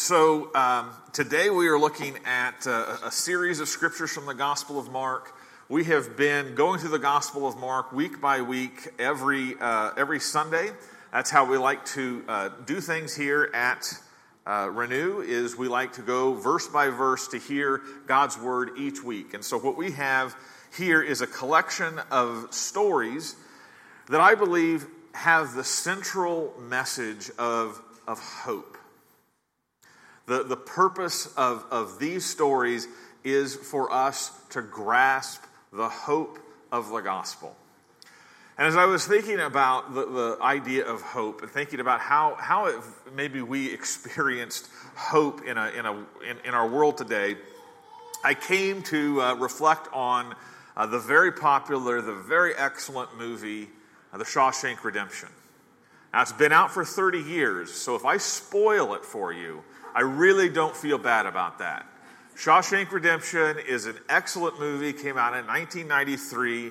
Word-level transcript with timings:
So, 0.00 0.54
um, 0.54 0.90
today 1.12 1.50
we 1.50 1.66
are 1.66 1.78
looking 1.78 2.18
at 2.24 2.68
uh, 2.68 2.98
a 3.04 3.10
series 3.10 3.58
of 3.58 3.66
scriptures 3.66 4.12
from 4.12 4.26
the 4.26 4.32
Gospel 4.32 4.78
of 4.78 4.92
Mark. 4.92 5.34
We 5.68 5.82
have 5.84 6.16
been 6.16 6.54
going 6.54 6.78
through 6.78 6.90
the 6.90 7.00
Gospel 7.00 7.48
of 7.48 7.58
Mark 7.58 7.90
week 7.90 8.20
by 8.20 8.40
week, 8.40 8.90
every, 9.00 9.56
uh, 9.60 9.90
every 9.96 10.20
Sunday. 10.20 10.70
That's 11.12 11.30
how 11.30 11.46
we 11.46 11.58
like 11.58 11.84
to 11.86 12.24
uh, 12.28 12.50
do 12.64 12.80
things 12.80 13.16
here 13.16 13.50
at 13.52 13.92
uh, 14.46 14.70
Renew, 14.72 15.20
is 15.20 15.56
we 15.56 15.66
like 15.66 15.94
to 15.94 16.02
go 16.02 16.34
verse 16.34 16.68
by 16.68 16.90
verse 16.90 17.26
to 17.28 17.38
hear 17.38 17.82
God's 18.06 18.38
Word 18.38 18.70
each 18.78 19.02
week. 19.02 19.34
And 19.34 19.44
so 19.44 19.58
what 19.58 19.76
we 19.76 19.90
have 19.90 20.36
here 20.76 21.02
is 21.02 21.22
a 21.22 21.26
collection 21.26 21.98
of 22.12 22.54
stories 22.54 23.34
that 24.08 24.20
I 24.20 24.36
believe 24.36 24.86
have 25.12 25.54
the 25.54 25.64
central 25.64 26.54
message 26.60 27.32
of, 27.36 27.82
of 28.06 28.20
hope. 28.20 28.78
The, 30.28 30.44
the 30.44 30.56
purpose 30.56 31.26
of, 31.38 31.64
of 31.70 31.98
these 31.98 32.26
stories 32.26 32.86
is 33.24 33.56
for 33.56 33.90
us 33.90 34.30
to 34.50 34.60
grasp 34.60 35.42
the 35.72 35.88
hope 35.88 36.38
of 36.70 36.90
the 36.90 37.00
gospel. 37.00 37.56
And 38.58 38.66
as 38.66 38.76
I 38.76 38.84
was 38.84 39.06
thinking 39.06 39.40
about 39.40 39.94
the, 39.94 40.04
the 40.04 40.38
idea 40.42 40.84
of 40.84 41.00
hope 41.00 41.40
and 41.40 41.50
thinking 41.50 41.80
about 41.80 42.00
how, 42.00 42.36
how 42.38 42.66
it, 42.66 42.74
maybe 43.14 43.40
we 43.40 43.72
experienced 43.72 44.68
hope 44.96 45.46
in, 45.46 45.56
a, 45.56 45.70
in, 45.70 45.86
a, 45.86 45.92
in, 46.28 46.38
in 46.44 46.54
our 46.54 46.68
world 46.68 46.98
today, 46.98 47.36
I 48.22 48.34
came 48.34 48.82
to 48.82 49.22
uh, 49.22 49.34
reflect 49.36 49.88
on 49.94 50.34
uh, 50.76 50.84
the 50.84 50.98
very 50.98 51.32
popular, 51.32 52.02
the 52.02 52.12
very 52.12 52.54
excellent 52.54 53.16
movie, 53.16 53.68
uh, 54.12 54.18
The 54.18 54.24
Shawshank 54.24 54.84
Redemption. 54.84 55.30
Now, 56.12 56.20
it's 56.20 56.32
been 56.32 56.52
out 56.52 56.70
for 56.70 56.84
30 56.84 57.20
years, 57.20 57.72
so 57.72 57.94
if 57.94 58.04
I 58.04 58.18
spoil 58.18 58.94
it 58.94 59.04
for 59.04 59.32
you, 59.32 59.62
I 59.98 60.02
really 60.02 60.48
don't 60.48 60.76
feel 60.76 60.96
bad 60.96 61.26
about 61.26 61.58
that. 61.58 61.84
Shawshank 62.36 62.92
Redemption 62.92 63.56
is 63.58 63.86
an 63.86 63.96
excellent 64.08 64.60
movie, 64.60 64.92
came 64.92 65.18
out 65.18 65.36
in 65.36 65.44
1993. 65.44 66.70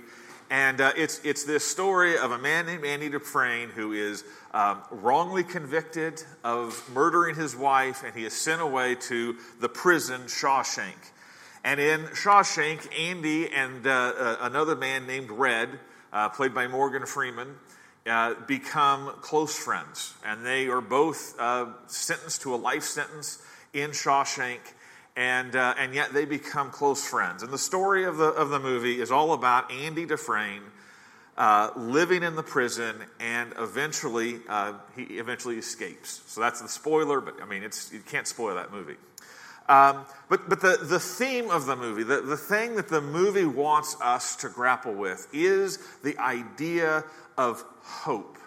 And 0.50 0.80
uh, 0.80 0.94
it's, 0.96 1.20
it's 1.26 1.44
this 1.44 1.66
story 1.66 2.18
of 2.18 2.32
a 2.32 2.38
man 2.38 2.68
named 2.68 2.86
Andy 2.86 3.10
Dufresne 3.10 3.68
who 3.68 3.92
is 3.92 4.24
um, 4.54 4.82
wrongly 4.92 5.44
convicted 5.44 6.24
of 6.46 6.82
murdering 6.94 7.36
his 7.36 7.54
wife, 7.54 8.06
and 8.06 8.16
he 8.16 8.24
is 8.24 8.32
sent 8.32 8.62
away 8.62 8.96
to 8.96 9.36
the 9.60 9.68
prison 9.68 10.22
Shawshank. 10.22 11.12
And 11.66 11.82
in 11.82 12.04
Shawshank, 12.04 12.88
Andy 12.98 13.50
and 13.50 13.86
uh, 13.86 13.90
uh, 14.18 14.38
another 14.40 14.78
man 14.78 15.06
named 15.06 15.32
Red, 15.32 15.68
uh, 16.14 16.30
played 16.30 16.54
by 16.54 16.68
Morgan 16.68 17.06
Freeman, 17.06 17.56
uh, 18.08 18.36
become 18.48 19.12
close 19.22 19.58
friends, 19.58 20.14
and 20.26 20.46
they 20.46 20.68
are 20.68 20.82
both 20.82 21.36
uh, 21.40 21.68
sentenced 21.88 22.42
to 22.44 22.56
a 22.56 22.58
life 22.58 22.84
sentence 22.84 23.40
in 23.74 23.92
Shawshank, 23.92 24.60
and 25.16 25.56
uh, 25.56 25.76
and 25.78 25.94
yet 25.94 26.14
they 26.14 26.26
become 26.26 26.72
close 26.72 27.08
friends. 27.08 27.44
And 27.44 27.52
the 27.52 27.58
story 27.58 28.06
of 28.06 28.18
the 28.18 28.30
of 28.30 28.50
the 28.50 28.60
movie 28.60 29.02
is 29.02 29.12
all 29.12 29.34
about 29.34 29.72
Andy 29.72 30.06
Dufresne 30.06 30.64
uh, 31.38 31.70
living 31.76 32.24
in 32.24 32.36
the 32.36 32.44
prison, 32.44 32.96
and 33.20 33.54
eventually 33.58 34.40
uh, 34.50 34.74
he 34.96 35.04
eventually 35.04 35.58
escapes. 35.58 36.22
So 36.28 36.42
that's 36.42 36.62
the 36.62 36.70
spoiler, 36.70 37.22
but 37.22 37.42
I 37.42 37.46
mean, 37.46 37.64
it's 37.64 37.92
you 37.94 38.00
can't 38.00 38.28
spoil 38.28 38.56
that 38.56 38.72
movie. 38.72 38.96
Um, 39.70 40.06
but 40.30 40.48
but 40.50 40.62
the, 40.62 40.78
the 40.82 41.00
theme 41.00 41.52
of 41.52 41.66
the 41.66 41.76
movie, 41.76 42.04
the, 42.04 42.22
the 42.22 42.38
thing 42.38 42.76
that 42.76 42.88
the 42.88 43.02
movie 43.02 43.46
wants 43.46 43.98
us 44.02 44.36
to 44.38 44.50
grapple 44.50 44.94
with 44.94 45.28
is 45.34 45.80
the 46.04 46.18
idea 46.18 47.04
of 47.38 47.64
hope. 47.82 48.38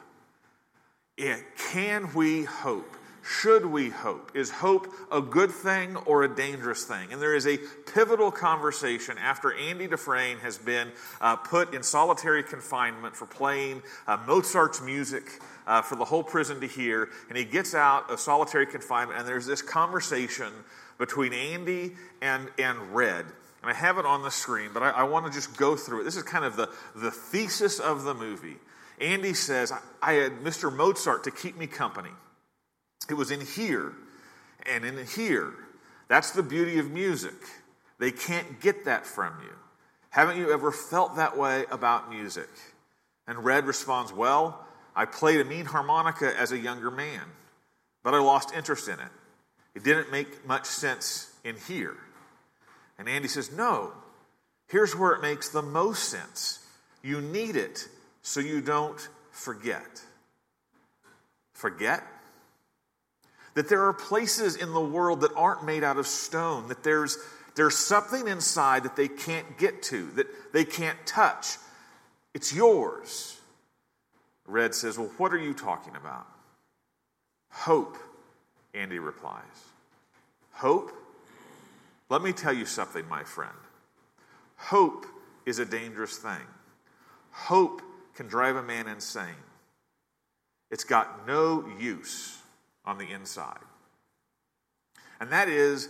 Can 1.72 2.12
we 2.14 2.44
hope? 2.44 2.96
Should 3.22 3.66
we 3.66 3.91
hope? 3.91 4.32
Is 4.34 4.50
hope 4.50 4.88
a 5.12 5.20
good 5.20 5.50
thing 5.50 5.96
or 5.96 6.24
a 6.24 6.34
dangerous 6.34 6.84
thing? 6.84 7.12
And 7.12 7.22
there 7.22 7.34
is 7.34 7.46
a 7.46 7.58
pivotal 7.92 8.32
conversation 8.32 9.18
after 9.18 9.52
Andy 9.52 9.86
Dufresne 9.86 10.38
has 10.38 10.58
been 10.58 10.91
uh, 11.20 11.36
put 11.36 11.74
in 11.74 11.82
solitary 11.82 12.42
confinement 12.42 13.14
for 13.14 13.26
playing 13.26 13.82
uh, 14.09 14.19
Mozart's 14.26 14.82
music 14.82 15.41
uh, 15.66 15.82
for 15.82 15.94
the 15.97 16.04
whole 16.04 16.25
prison 16.25 16.60
to 16.60 16.66
hear. 16.66 17.09
And 17.28 17.38
he 17.38 17.44
gets 17.44 17.75
out 17.75 18.10
of 18.10 18.19
solitary 18.19 18.66
confinement, 18.66 19.19
and 19.19 19.28
there's 19.28 19.47
this 19.47 19.62
conversation 19.62 20.53
between 21.00 21.33
Andy 21.33 21.93
and, 22.21 22.49
and 22.59 22.94
Red. 22.94 23.25
And 23.62 23.71
I 23.71 23.72
have 23.72 23.99
it 23.99 24.05
on 24.05 24.22
the 24.22 24.31
screen, 24.31 24.71
but 24.72 24.83
I, 24.83 24.91
I 24.91 25.03
want 25.05 25.27
to 25.27 25.33
just 25.33 25.56
go 25.56 25.75
through 25.75 26.03
it. 26.03 26.05
This 26.05 26.15
is 26.15 26.22
kind 26.22 26.44
of 26.44 26.56
the, 26.56 26.69
the 26.94 27.11
thesis 27.11 27.81
of 27.81 28.05
the 28.05 28.15
movie. 28.15 28.56
Andy 29.00 29.33
says, 29.33 29.72
I 30.03 30.12
had 30.12 30.33
Mr. 30.41 30.72
Mozart 30.72 31.25
to 31.25 31.31
keep 31.31 31.56
me 31.56 31.66
company. 31.66 32.10
It 33.09 33.15
was 33.15 33.31
in 33.31 33.41
here 33.41 33.94
and 34.71 34.84
in 34.84 35.06
here. 35.06 35.55
That's 36.09 36.33
the 36.33 36.43
beauty 36.43 36.78
of 36.78 36.91
music. 36.91 37.34
They 37.99 38.12
can't 38.12 38.60
get 38.60 38.84
that 38.84 39.06
from 39.06 39.33
you. 39.43 39.55
Haven't 40.10 40.37
you 40.37 40.53
ever 40.53 40.71
felt 40.71 41.16
that 41.16 41.37
way 41.37 41.65
about 41.71 42.10
music? 42.10 42.49
And 43.27 43.43
Red 43.43 43.65
responds, 43.65 44.12
Well, 44.12 44.66
I 44.94 45.06
played 45.06 45.41
a 45.41 45.44
mean 45.44 45.65
harmonica 45.65 46.39
as 46.39 46.53
a 46.53 46.59
younger 46.59 46.91
man, 46.91 47.22
but 48.03 48.12
I 48.12 48.19
lost 48.19 48.53
interest 48.55 48.89
in 48.89 48.94
it. 48.94 49.10
It 49.75 49.84
didn't 49.84 50.10
make 50.10 50.47
much 50.47 50.66
sense 50.66 51.32
in 51.44 51.56
here. 51.69 51.97
And 52.98 53.08
Andy 53.08 53.28
says, 53.28 53.53
No, 53.53 53.92
here's 54.69 54.97
where 54.97 55.12
it 55.12 55.22
makes 55.22 55.48
the 55.48 55.62
most 55.62 56.08
sense. 56.08 56.64
You 57.03 57.20
need 57.20 57.56
it 57.56 57.88
so 58.22 58.41
you 58.41 58.60
don't 58.60 59.09
forget. 59.30 60.03
Forget? 61.54 62.03
That 63.54 63.69
there 63.69 63.84
are 63.86 63.92
places 63.92 64.56
in 64.56 64.72
the 64.72 64.80
world 64.80 65.22
that 65.22 65.32
aren't 65.34 65.64
made 65.64 65.82
out 65.82 65.97
of 65.97 66.06
stone, 66.06 66.69
that 66.69 66.82
there's, 66.82 67.19
there's 67.56 67.76
something 67.76 68.28
inside 68.28 68.84
that 68.84 68.97
they 68.97 69.09
can't 69.09 69.59
get 69.59 69.82
to, 69.84 70.10
that 70.12 70.53
they 70.53 70.64
can't 70.64 70.98
touch. 71.06 71.56
It's 72.34 72.54
yours. 72.54 73.38
Red 74.47 74.75
says, 74.75 74.98
Well, 74.98 75.10
what 75.16 75.32
are 75.32 75.38
you 75.38 75.54
talking 75.54 75.97
about? 75.97 76.26
Hope, 77.50 77.97
Andy 78.75 78.98
replies. 78.98 79.42
Hope? 80.53 80.92
Let 82.08 82.22
me 82.22 82.32
tell 82.32 82.53
you 82.53 82.66
something, 82.66 83.08
my 83.08 83.25
friend. 83.25 83.50
Hope 84.56 85.06
is 85.47 85.58
a 85.58 85.64
dangerous 85.64 86.19
thing. 86.19 86.47
Hope 87.30 87.82
can 88.14 88.26
drive 88.26 88.56
a 88.56 88.62
man 88.62 88.88
insane. 88.88 89.34
It's 90.70 90.84
got 90.84 91.26
no 91.26 91.66
use 91.78 92.38
on 92.84 92.98
the 92.98 93.10
inside. 93.10 93.59
And 95.20 95.30
that 95.30 95.48
is 95.48 95.88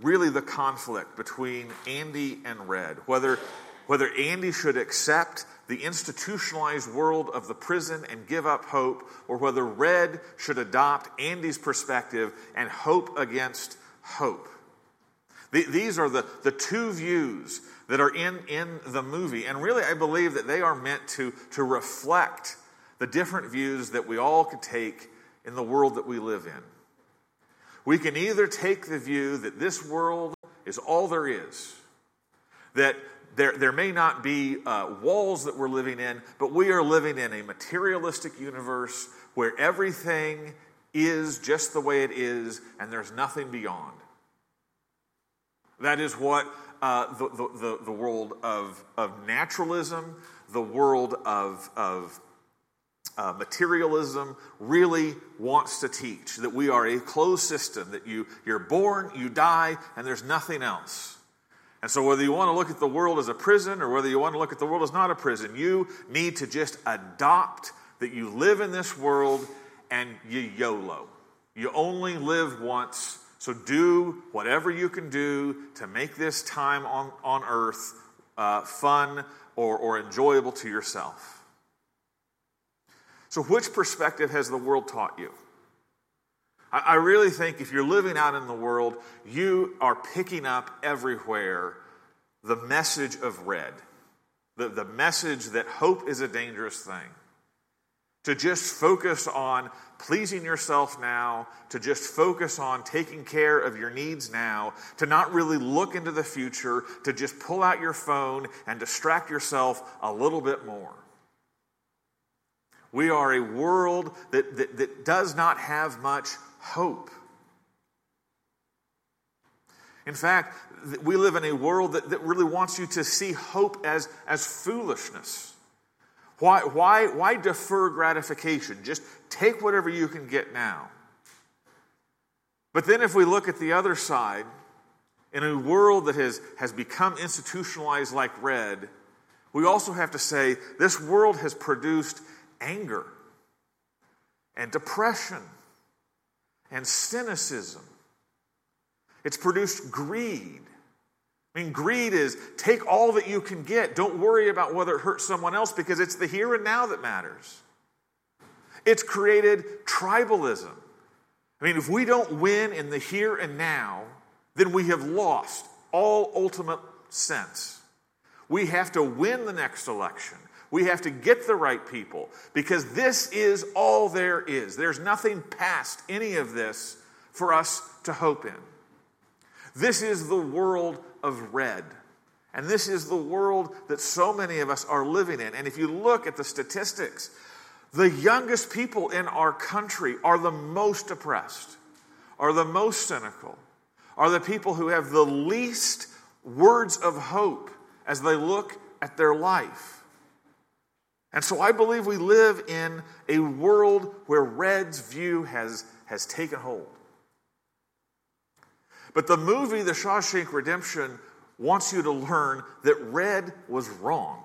really 0.00 0.30
the 0.30 0.42
conflict 0.42 1.16
between 1.16 1.68
Andy 1.86 2.38
and 2.44 2.68
Red. 2.68 2.98
Whether, 3.06 3.38
whether 3.86 4.10
Andy 4.14 4.52
should 4.52 4.76
accept 4.76 5.44
the 5.70 5.84
institutionalized 5.84 6.92
world 6.92 7.30
of 7.32 7.46
the 7.46 7.54
prison 7.54 8.04
and 8.10 8.26
give 8.26 8.44
up 8.44 8.64
hope, 8.64 9.08
or 9.28 9.36
whether 9.36 9.64
Red 9.64 10.20
should 10.36 10.58
adopt 10.58 11.20
Andy's 11.20 11.58
perspective 11.58 12.32
and 12.56 12.68
hope 12.68 13.16
against 13.16 13.78
hope. 14.02 14.48
These 15.52 15.96
are 15.96 16.08
the, 16.08 16.26
the 16.42 16.50
two 16.50 16.92
views 16.92 17.60
that 17.88 18.00
are 18.00 18.12
in, 18.12 18.40
in 18.48 18.80
the 18.84 19.02
movie. 19.02 19.46
And 19.46 19.62
really, 19.62 19.84
I 19.84 19.94
believe 19.94 20.34
that 20.34 20.48
they 20.48 20.60
are 20.60 20.74
meant 20.74 21.06
to, 21.10 21.32
to 21.52 21.62
reflect 21.62 22.56
the 22.98 23.06
different 23.06 23.52
views 23.52 23.90
that 23.90 24.08
we 24.08 24.18
all 24.18 24.44
could 24.44 24.62
take 24.62 25.08
in 25.44 25.54
the 25.54 25.62
world 25.62 25.94
that 25.94 26.06
we 26.06 26.18
live 26.18 26.46
in. 26.46 26.62
We 27.84 27.98
can 27.98 28.16
either 28.16 28.48
take 28.48 28.88
the 28.88 28.98
view 28.98 29.36
that 29.38 29.60
this 29.60 29.88
world 29.88 30.34
is 30.66 30.78
all 30.78 31.06
there 31.06 31.28
is, 31.28 31.76
that 32.74 32.96
there, 33.36 33.56
there 33.56 33.72
may 33.72 33.92
not 33.92 34.22
be 34.22 34.58
uh, 34.64 34.94
walls 35.02 35.44
that 35.44 35.56
we're 35.56 35.68
living 35.68 36.00
in, 36.00 36.22
but 36.38 36.52
we 36.52 36.70
are 36.70 36.82
living 36.82 37.18
in 37.18 37.32
a 37.32 37.42
materialistic 37.42 38.38
universe 38.40 39.08
where 39.34 39.58
everything 39.58 40.54
is 40.92 41.38
just 41.38 41.72
the 41.72 41.80
way 41.80 42.02
it 42.02 42.10
is 42.10 42.60
and 42.78 42.92
there's 42.92 43.12
nothing 43.12 43.50
beyond. 43.50 43.92
That 45.80 46.00
is 46.00 46.14
what 46.14 46.46
uh, 46.82 47.06
the, 47.14 47.28
the, 47.28 47.78
the, 47.84 47.92
world 47.92 48.34
of, 48.42 48.82
of 48.96 49.26
naturalism, 49.26 50.16
the 50.52 50.60
world 50.62 51.14
of, 51.24 51.70
of 51.76 52.20
uh, 53.16 53.32
materialism 53.34 54.36
really 54.58 55.14
wants 55.38 55.80
to 55.80 55.88
teach 55.88 56.36
that 56.36 56.52
we 56.52 56.68
are 56.68 56.86
a 56.86 56.98
closed 56.98 57.44
system, 57.44 57.90
that 57.92 58.06
you, 58.06 58.26
you're 58.44 58.58
born, 58.58 59.10
you 59.14 59.28
die, 59.28 59.76
and 59.96 60.06
there's 60.06 60.24
nothing 60.24 60.62
else. 60.62 61.16
And 61.82 61.90
so, 61.90 62.02
whether 62.02 62.22
you 62.22 62.32
want 62.32 62.48
to 62.48 62.52
look 62.52 62.70
at 62.70 62.78
the 62.78 62.86
world 62.86 63.18
as 63.18 63.28
a 63.28 63.34
prison 63.34 63.80
or 63.80 63.88
whether 63.90 64.08
you 64.08 64.18
want 64.18 64.34
to 64.34 64.38
look 64.38 64.52
at 64.52 64.58
the 64.58 64.66
world 64.66 64.82
as 64.82 64.92
not 64.92 65.10
a 65.10 65.14
prison, 65.14 65.56
you 65.56 65.88
need 66.10 66.36
to 66.36 66.46
just 66.46 66.76
adopt 66.86 67.72
that 68.00 68.12
you 68.12 68.28
live 68.30 68.60
in 68.60 68.70
this 68.70 68.98
world 68.98 69.46
and 69.90 70.10
you 70.28 70.40
YOLO. 70.40 71.08
You 71.54 71.70
only 71.72 72.16
live 72.16 72.60
once 72.60 73.18
so 73.40 73.54
do 73.54 74.22
whatever 74.32 74.70
you 74.70 74.90
can 74.90 75.08
do 75.08 75.56
to 75.76 75.86
make 75.86 76.16
this 76.16 76.42
time 76.42 76.84
on, 76.84 77.10
on 77.24 77.42
earth 77.48 77.94
uh, 78.36 78.60
fun 78.60 79.24
or, 79.56 79.78
or 79.78 79.98
enjoyable 79.98 80.52
to 80.52 80.68
yourself. 80.68 81.42
So, 83.30 83.42
which 83.42 83.72
perspective 83.72 84.30
has 84.30 84.50
the 84.50 84.58
world 84.58 84.88
taught 84.88 85.18
you? 85.18 85.32
I, 86.72 86.94
really 86.94 87.30
think 87.30 87.60
if 87.60 87.72
you're 87.72 87.86
living 87.86 88.16
out 88.16 88.34
in 88.34 88.46
the 88.46 88.54
world, 88.54 88.94
you 89.26 89.74
are 89.80 89.96
picking 89.96 90.46
up 90.46 90.70
everywhere 90.82 91.74
the 92.44 92.56
message 92.56 93.16
of 93.16 93.46
red, 93.46 93.72
the, 94.56 94.68
the 94.68 94.84
message 94.84 95.46
that 95.46 95.66
hope 95.66 96.08
is 96.08 96.20
a 96.20 96.28
dangerous 96.28 96.80
thing. 96.80 97.08
To 98.24 98.34
just 98.34 98.74
focus 98.74 99.26
on 99.26 99.70
pleasing 99.98 100.44
yourself 100.44 101.00
now, 101.00 101.48
to 101.70 101.80
just 101.80 102.04
focus 102.04 102.58
on 102.58 102.84
taking 102.84 103.24
care 103.24 103.58
of 103.58 103.76
your 103.76 103.90
needs 103.90 104.30
now, 104.30 104.74
to 104.98 105.06
not 105.06 105.32
really 105.32 105.56
look 105.56 105.94
into 105.94 106.12
the 106.12 106.22
future, 106.22 106.84
to 107.04 107.12
just 107.12 107.38
pull 107.40 107.62
out 107.62 107.80
your 107.80 107.94
phone 107.94 108.46
and 108.66 108.78
distract 108.78 109.30
yourself 109.30 109.82
a 110.02 110.12
little 110.12 110.40
bit 110.40 110.66
more. 110.66 110.94
We 112.92 113.10
are 113.10 113.32
a 113.32 113.40
world 113.40 114.14
that, 114.32 114.56
that, 114.56 114.76
that 114.76 115.04
does 115.04 115.34
not 115.34 115.58
have 115.58 116.00
much 116.00 116.28
hope. 116.60 117.10
In 120.06 120.14
fact, 120.14 120.56
we 121.02 121.16
live 121.16 121.36
in 121.36 121.44
a 121.44 121.52
world 121.52 121.92
that, 121.92 122.10
that 122.10 122.20
really 122.22 122.44
wants 122.44 122.78
you 122.78 122.86
to 122.88 123.04
see 123.04 123.32
hope 123.32 123.84
as, 123.84 124.08
as 124.26 124.46
foolishness. 124.46 125.54
Why, 126.38 126.60
why, 126.60 127.06
why 127.08 127.36
defer 127.36 127.90
gratification? 127.90 128.78
Just 128.82 129.02
take 129.28 129.62
whatever 129.62 129.90
you 129.90 130.08
can 130.08 130.26
get 130.26 130.52
now. 130.54 130.88
But 132.72 132.86
then, 132.86 133.02
if 133.02 133.14
we 133.14 133.24
look 133.24 133.48
at 133.48 133.58
the 133.58 133.72
other 133.72 133.94
side, 133.94 134.46
in 135.32 135.44
a 135.44 135.56
world 135.56 136.06
that 136.06 136.16
has, 136.16 136.40
has 136.58 136.72
become 136.72 137.16
institutionalized 137.18 138.14
like 138.14 138.30
red, 138.42 138.88
we 139.52 139.64
also 139.64 139.92
have 139.92 140.12
to 140.12 140.18
say 140.18 140.56
this 140.78 141.00
world 141.00 141.36
has 141.38 141.54
produced 141.54 142.20
anger 142.60 143.06
and 144.56 144.70
depression 144.70 145.42
and 146.70 146.86
cynicism. 146.86 147.82
It's 149.24 149.36
produced 149.36 149.90
greed. 149.90 150.62
I 151.54 151.62
mean, 151.62 151.72
greed 151.72 152.12
is 152.12 152.36
take 152.56 152.86
all 152.86 153.12
that 153.12 153.28
you 153.28 153.40
can 153.40 153.64
get. 153.64 153.96
Don't 153.96 154.18
worry 154.18 154.48
about 154.48 154.74
whether 154.74 154.96
it 154.96 155.00
hurts 155.00 155.26
someone 155.26 155.54
else 155.54 155.72
because 155.72 155.98
it's 155.98 156.14
the 156.14 156.26
here 156.26 156.54
and 156.54 156.62
now 156.62 156.86
that 156.86 157.02
matters. 157.02 157.60
It's 158.84 159.02
created 159.02 159.84
tribalism. 159.84 160.70
I 161.60 161.64
mean, 161.64 161.76
if 161.76 161.88
we 161.88 162.04
don't 162.04 162.34
win 162.34 162.72
in 162.72 162.88
the 162.88 162.98
here 162.98 163.36
and 163.36 163.58
now, 163.58 164.04
then 164.54 164.72
we 164.72 164.88
have 164.88 165.04
lost 165.04 165.66
all 165.92 166.32
ultimate 166.34 166.78
sense. 167.08 167.80
We 168.48 168.66
have 168.66 168.92
to 168.92 169.02
win 169.02 169.44
the 169.44 169.52
next 169.52 169.86
election. 169.86 170.38
We 170.70 170.84
have 170.84 171.02
to 171.02 171.10
get 171.10 171.46
the 171.46 171.56
right 171.56 171.84
people 171.84 172.28
because 172.52 172.92
this 172.92 173.30
is 173.32 173.64
all 173.74 174.08
there 174.08 174.40
is. 174.40 174.76
There's 174.76 175.00
nothing 175.00 175.42
past 175.42 176.00
any 176.08 176.36
of 176.36 176.52
this 176.52 176.96
for 177.32 177.52
us 177.52 177.82
to 178.04 178.12
hope 178.12 178.44
in. 178.44 178.54
This 179.74 180.02
is 180.02 180.28
the 180.28 180.40
world 180.40 180.98
of 181.22 181.54
red. 181.54 181.84
And 182.52 182.66
this 182.66 182.88
is 182.88 183.08
the 183.08 183.16
world 183.16 183.74
that 183.88 184.00
so 184.00 184.32
many 184.32 184.58
of 184.58 184.70
us 184.70 184.84
are 184.84 185.06
living 185.06 185.40
in. 185.40 185.54
And 185.54 185.66
if 185.66 185.78
you 185.78 185.88
look 185.88 186.26
at 186.26 186.36
the 186.36 186.44
statistics, 186.44 187.30
the 187.92 188.10
youngest 188.10 188.70
people 188.70 189.10
in 189.10 189.26
our 189.28 189.52
country 189.52 190.16
are 190.24 190.38
the 190.38 190.50
most 190.50 191.10
oppressed, 191.10 191.76
are 192.38 192.52
the 192.52 192.64
most 192.64 193.06
cynical, 193.06 193.56
are 194.16 194.30
the 194.30 194.40
people 194.40 194.74
who 194.74 194.88
have 194.88 195.10
the 195.10 195.24
least 195.24 196.08
words 196.44 196.96
of 196.96 197.16
hope 197.16 197.70
as 198.06 198.22
they 198.22 198.34
look 198.34 198.80
at 199.00 199.16
their 199.16 199.34
life. 199.34 199.99
And 201.32 201.44
so 201.44 201.60
I 201.60 201.72
believe 201.72 202.06
we 202.06 202.16
live 202.16 202.64
in 202.68 203.02
a 203.28 203.38
world 203.38 204.14
where 204.26 204.42
red's 204.42 205.00
view 205.00 205.44
has, 205.44 205.84
has 206.06 206.26
taken 206.26 206.58
hold. 206.58 206.88
But 209.14 209.26
the 209.26 209.36
movie, 209.36 209.82
The 209.82 209.92
Shawshank 209.92 210.52
Redemption, 210.52 211.18
wants 211.58 211.92
you 211.92 212.02
to 212.02 212.10
learn 212.10 212.62
that 212.84 212.96
red 213.00 213.52
was 213.68 213.88
wrong. 213.88 214.42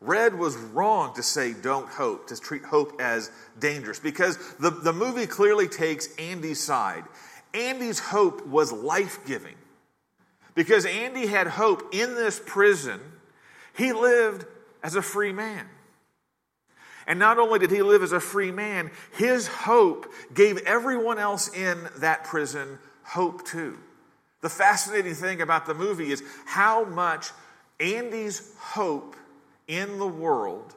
Red 0.00 0.36
was 0.36 0.56
wrong 0.56 1.14
to 1.14 1.22
say 1.22 1.52
don't 1.52 1.88
hope, 1.88 2.26
to 2.28 2.36
treat 2.36 2.64
hope 2.64 3.00
as 3.00 3.30
dangerous, 3.60 4.00
because 4.00 4.36
the, 4.58 4.70
the 4.70 4.92
movie 4.92 5.26
clearly 5.26 5.68
takes 5.68 6.08
Andy's 6.16 6.60
side. 6.60 7.04
Andy's 7.54 8.00
hope 8.00 8.44
was 8.46 8.72
life 8.72 9.20
giving. 9.26 9.54
Because 10.54 10.86
Andy 10.86 11.26
had 11.26 11.46
hope 11.46 11.94
in 11.94 12.14
this 12.14 12.40
prison, 12.44 13.00
he 13.76 13.92
lived 13.92 14.44
as 14.82 14.94
a 14.94 15.02
free 15.02 15.32
man. 15.32 15.66
And 17.06 17.18
not 17.18 17.38
only 17.38 17.58
did 17.58 17.70
he 17.70 17.82
live 17.82 18.02
as 18.02 18.12
a 18.12 18.20
free 18.20 18.52
man, 18.52 18.90
his 19.12 19.48
hope 19.48 20.12
gave 20.32 20.58
everyone 20.58 21.18
else 21.18 21.52
in 21.54 21.88
that 21.98 22.24
prison 22.24 22.78
hope 23.02 23.44
too. 23.44 23.78
The 24.40 24.48
fascinating 24.48 25.14
thing 25.14 25.40
about 25.40 25.66
the 25.66 25.74
movie 25.74 26.10
is 26.10 26.22
how 26.44 26.84
much 26.84 27.30
Andy's 27.80 28.54
hope 28.58 29.16
in 29.66 29.98
the 29.98 30.06
world 30.06 30.74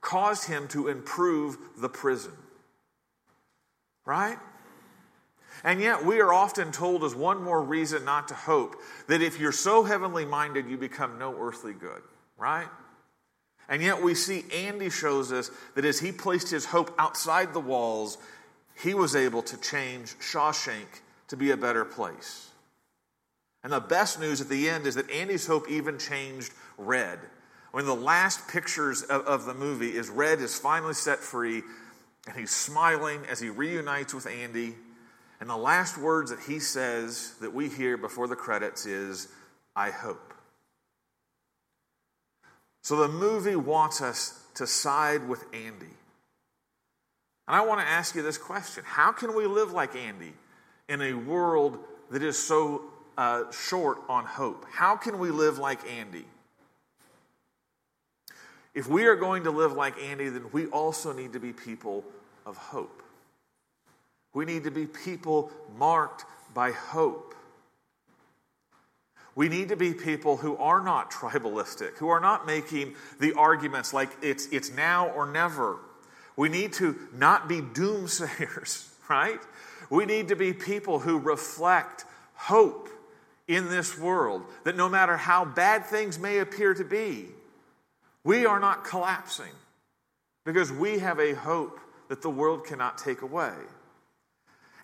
caused 0.00 0.46
him 0.46 0.68
to 0.68 0.88
improve 0.88 1.58
the 1.78 1.88
prison. 1.88 2.32
Right? 4.04 4.38
And 5.64 5.80
yet, 5.80 6.04
we 6.04 6.20
are 6.20 6.32
often 6.32 6.70
told 6.70 7.02
as 7.02 7.14
one 7.14 7.42
more 7.42 7.62
reason 7.62 8.04
not 8.04 8.28
to 8.28 8.34
hope 8.34 8.76
that 9.08 9.20
if 9.20 9.40
you're 9.40 9.52
so 9.52 9.82
heavenly 9.82 10.24
minded, 10.24 10.68
you 10.68 10.76
become 10.76 11.18
no 11.18 11.36
earthly 11.38 11.72
good. 11.72 12.02
Right? 12.36 12.68
And 13.68 13.82
yet 13.82 14.02
we 14.02 14.14
see 14.14 14.44
Andy 14.52 14.90
shows 14.90 15.30
us 15.30 15.50
that 15.74 15.84
as 15.84 16.00
he 16.00 16.10
placed 16.10 16.50
his 16.50 16.64
hope 16.64 16.94
outside 16.98 17.52
the 17.52 17.60
walls, 17.60 18.16
he 18.82 18.94
was 18.94 19.14
able 19.14 19.42
to 19.42 19.60
change 19.60 20.16
Shawshank 20.18 21.02
to 21.28 21.36
be 21.36 21.50
a 21.50 21.56
better 21.56 21.84
place. 21.84 22.50
And 23.62 23.72
the 23.72 23.80
best 23.80 24.20
news 24.20 24.40
at 24.40 24.48
the 24.48 24.68
end 24.70 24.86
is 24.86 24.94
that 24.94 25.10
Andy's 25.10 25.46
hope 25.46 25.68
even 25.68 25.98
changed 25.98 26.52
Red. 26.78 27.18
When 27.72 27.84
the 27.84 27.94
last 27.94 28.48
pictures 28.48 29.02
of, 29.02 29.26
of 29.26 29.44
the 29.44 29.54
movie 29.54 29.94
is 29.94 30.08
Red 30.08 30.40
is 30.40 30.56
finally 30.58 30.94
set 30.94 31.18
free, 31.18 31.62
and 32.26 32.36
he's 32.36 32.50
smiling 32.50 33.20
as 33.28 33.40
he 33.40 33.50
reunites 33.50 34.14
with 34.14 34.26
Andy. 34.26 34.74
And 35.40 35.50
the 35.50 35.56
last 35.56 35.98
words 35.98 36.30
that 36.30 36.40
he 36.40 36.60
says 36.60 37.34
that 37.40 37.52
we 37.52 37.68
hear 37.68 37.96
before 37.96 38.26
the 38.26 38.36
credits 38.36 38.86
is, 38.86 39.28
I 39.76 39.90
hope. 39.90 40.34
So 42.88 42.96
the 42.96 43.08
movie 43.08 43.54
wants 43.54 44.00
us 44.00 44.40
to 44.54 44.66
side 44.66 45.28
with 45.28 45.44
Andy. 45.52 45.92
And 47.46 47.54
I 47.54 47.60
want 47.60 47.82
to 47.82 47.86
ask 47.86 48.14
you 48.14 48.22
this 48.22 48.38
question 48.38 48.82
How 48.86 49.12
can 49.12 49.36
we 49.36 49.46
live 49.46 49.72
like 49.72 49.94
Andy 49.94 50.32
in 50.88 51.02
a 51.02 51.12
world 51.12 51.80
that 52.10 52.22
is 52.22 52.38
so 52.38 52.80
uh, 53.18 53.52
short 53.52 53.98
on 54.08 54.24
hope? 54.24 54.64
How 54.72 54.96
can 54.96 55.18
we 55.18 55.30
live 55.30 55.58
like 55.58 55.86
Andy? 55.86 56.24
If 58.72 58.88
we 58.88 59.04
are 59.04 59.16
going 59.16 59.44
to 59.44 59.50
live 59.50 59.74
like 59.74 60.00
Andy, 60.00 60.30
then 60.30 60.46
we 60.50 60.64
also 60.68 61.12
need 61.12 61.34
to 61.34 61.40
be 61.40 61.52
people 61.52 62.06
of 62.46 62.56
hope. 62.56 63.02
We 64.32 64.46
need 64.46 64.64
to 64.64 64.70
be 64.70 64.86
people 64.86 65.52
marked 65.76 66.24
by 66.54 66.70
hope. 66.70 67.34
We 69.38 69.48
need 69.48 69.68
to 69.68 69.76
be 69.76 69.94
people 69.94 70.36
who 70.36 70.56
are 70.56 70.82
not 70.82 71.12
tribalistic, 71.12 71.96
who 71.98 72.08
are 72.08 72.18
not 72.18 72.44
making 72.44 72.96
the 73.20 73.34
arguments 73.34 73.94
like 73.94 74.10
it's, 74.20 74.46
it's 74.46 74.72
now 74.72 75.10
or 75.10 75.30
never. 75.30 75.78
We 76.34 76.48
need 76.48 76.72
to 76.72 76.98
not 77.14 77.46
be 77.46 77.60
doomsayers, 77.60 78.88
right? 79.08 79.38
We 79.90 80.06
need 80.06 80.26
to 80.28 80.34
be 80.34 80.52
people 80.52 80.98
who 80.98 81.20
reflect 81.20 82.04
hope 82.34 82.88
in 83.46 83.68
this 83.68 83.96
world, 83.96 84.42
that 84.64 84.74
no 84.74 84.88
matter 84.88 85.16
how 85.16 85.44
bad 85.44 85.86
things 85.86 86.18
may 86.18 86.38
appear 86.38 86.74
to 86.74 86.84
be, 86.84 87.26
we 88.24 88.44
are 88.44 88.58
not 88.58 88.82
collapsing 88.82 89.52
because 90.44 90.72
we 90.72 90.98
have 90.98 91.20
a 91.20 91.34
hope 91.34 91.78
that 92.08 92.22
the 92.22 92.30
world 92.30 92.66
cannot 92.66 92.98
take 92.98 93.22
away. 93.22 93.54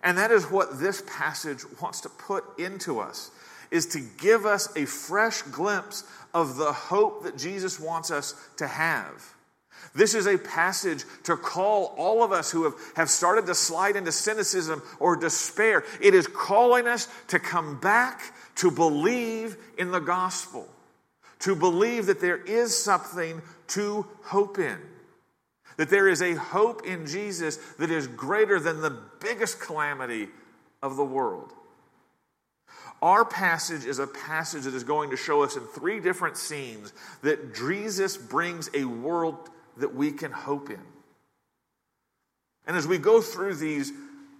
And 0.01 0.17
that 0.17 0.31
is 0.31 0.45
what 0.45 0.79
this 0.79 1.03
passage 1.05 1.65
wants 1.81 1.99
to 2.01 2.09
put 2.09 2.45
into 2.57 3.01
us 3.01 3.31
is 3.71 3.87
to 3.87 3.99
give 4.17 4.45
us 4.45 4.75
a 4.75 4.85
fresh 4.85 5.41
glimpse 5.43 6.03
of 6.33 6.57
the 6.57 6.71
hope 6.71 7.23
that 7.23 7.37
Jesus 7.37 7.79
wants 7.79 8.11
us 8.11 8.35
to 8.57 8.67
have. 8.67 9.35
This 9.93 10.13
is 10.13 10.27
a 10.27 10.37
passage 10.37 11.05
to 11.23 11.37
call 11.37 11.95
all 11.97 12.21
of 12.21 12.33
us 12.33 12.51
who 12.51 12.65
have, 12.65 12.73
have 12.97 13.09
started 13.09 13.45
to 13.45 13.55
slide 13.55 13.95
into 13.95 14.11
cynicism 14.11 14.81
or 14.99 15.15
despair. 15.15 15.85
It 16.01 16.13
is 16.13 16.27
calling 16.27 16.85
us 16.85 17.07
to 17.29 17.39
come 17.39 17.79
back 17.79 18.21
to 18.55 18.69
believe 18.69 19.55
in 19.77 19.91
the 19.91 19.99
gospel, 19.99 20.67
to 21.39 21.55
believe 21.55 22.07
that 22.07 22.19
there 22.19 22.37
is 22.37 22.77
something 22.77 23.41
to 23.67 24.05
hope 24.23 24.59
in, 24.59 24.77
that 25.77 25.89
there 25.89 26.09
is 26.09 26.21
a 26.21 26.33
hope 26.33 26.85
in 26.85 27.05
Jesus 27.05 27.57
that 27.79 27.89
is 27.89 28.07
greater 28.07 28.59
than 28.59 28.81
the 28.81 28.97
biggest 29.21 29.61
calamity 29.61 30.27
of 30.81 30.97
the 30.97 31.05
world. 31.05 31.53
Our 33.05 33.23
passage 33.23 33.85
is 33.85 33.99
a 33.99 34.07
passage 34.07 34.63
that 34.63 34.73
is 34.73 34.83
going 34.83 35.11
to 35.11 35.15
show 35.15 35.43
us 35.43 35.55
in 35.55 35.61
three 35.61 35.99
different 35.99 36.37
scenes 36.37 36.91
that 37.21 37.53
Jesus 37.53 38.17
brings 38.17 38.67
a 38.73 38.85
world 38.85 39.47
that 39.77 39.93
we 39.93 40.11
can 40.11 40.31
hope 40.31 40.71
in. 40.71 40.81
And 42.65 42.75
as 42.75 42.87
we 42.87 42.97
go 42.97 43.21
through 43.21 43.57
these, 43.57 43.91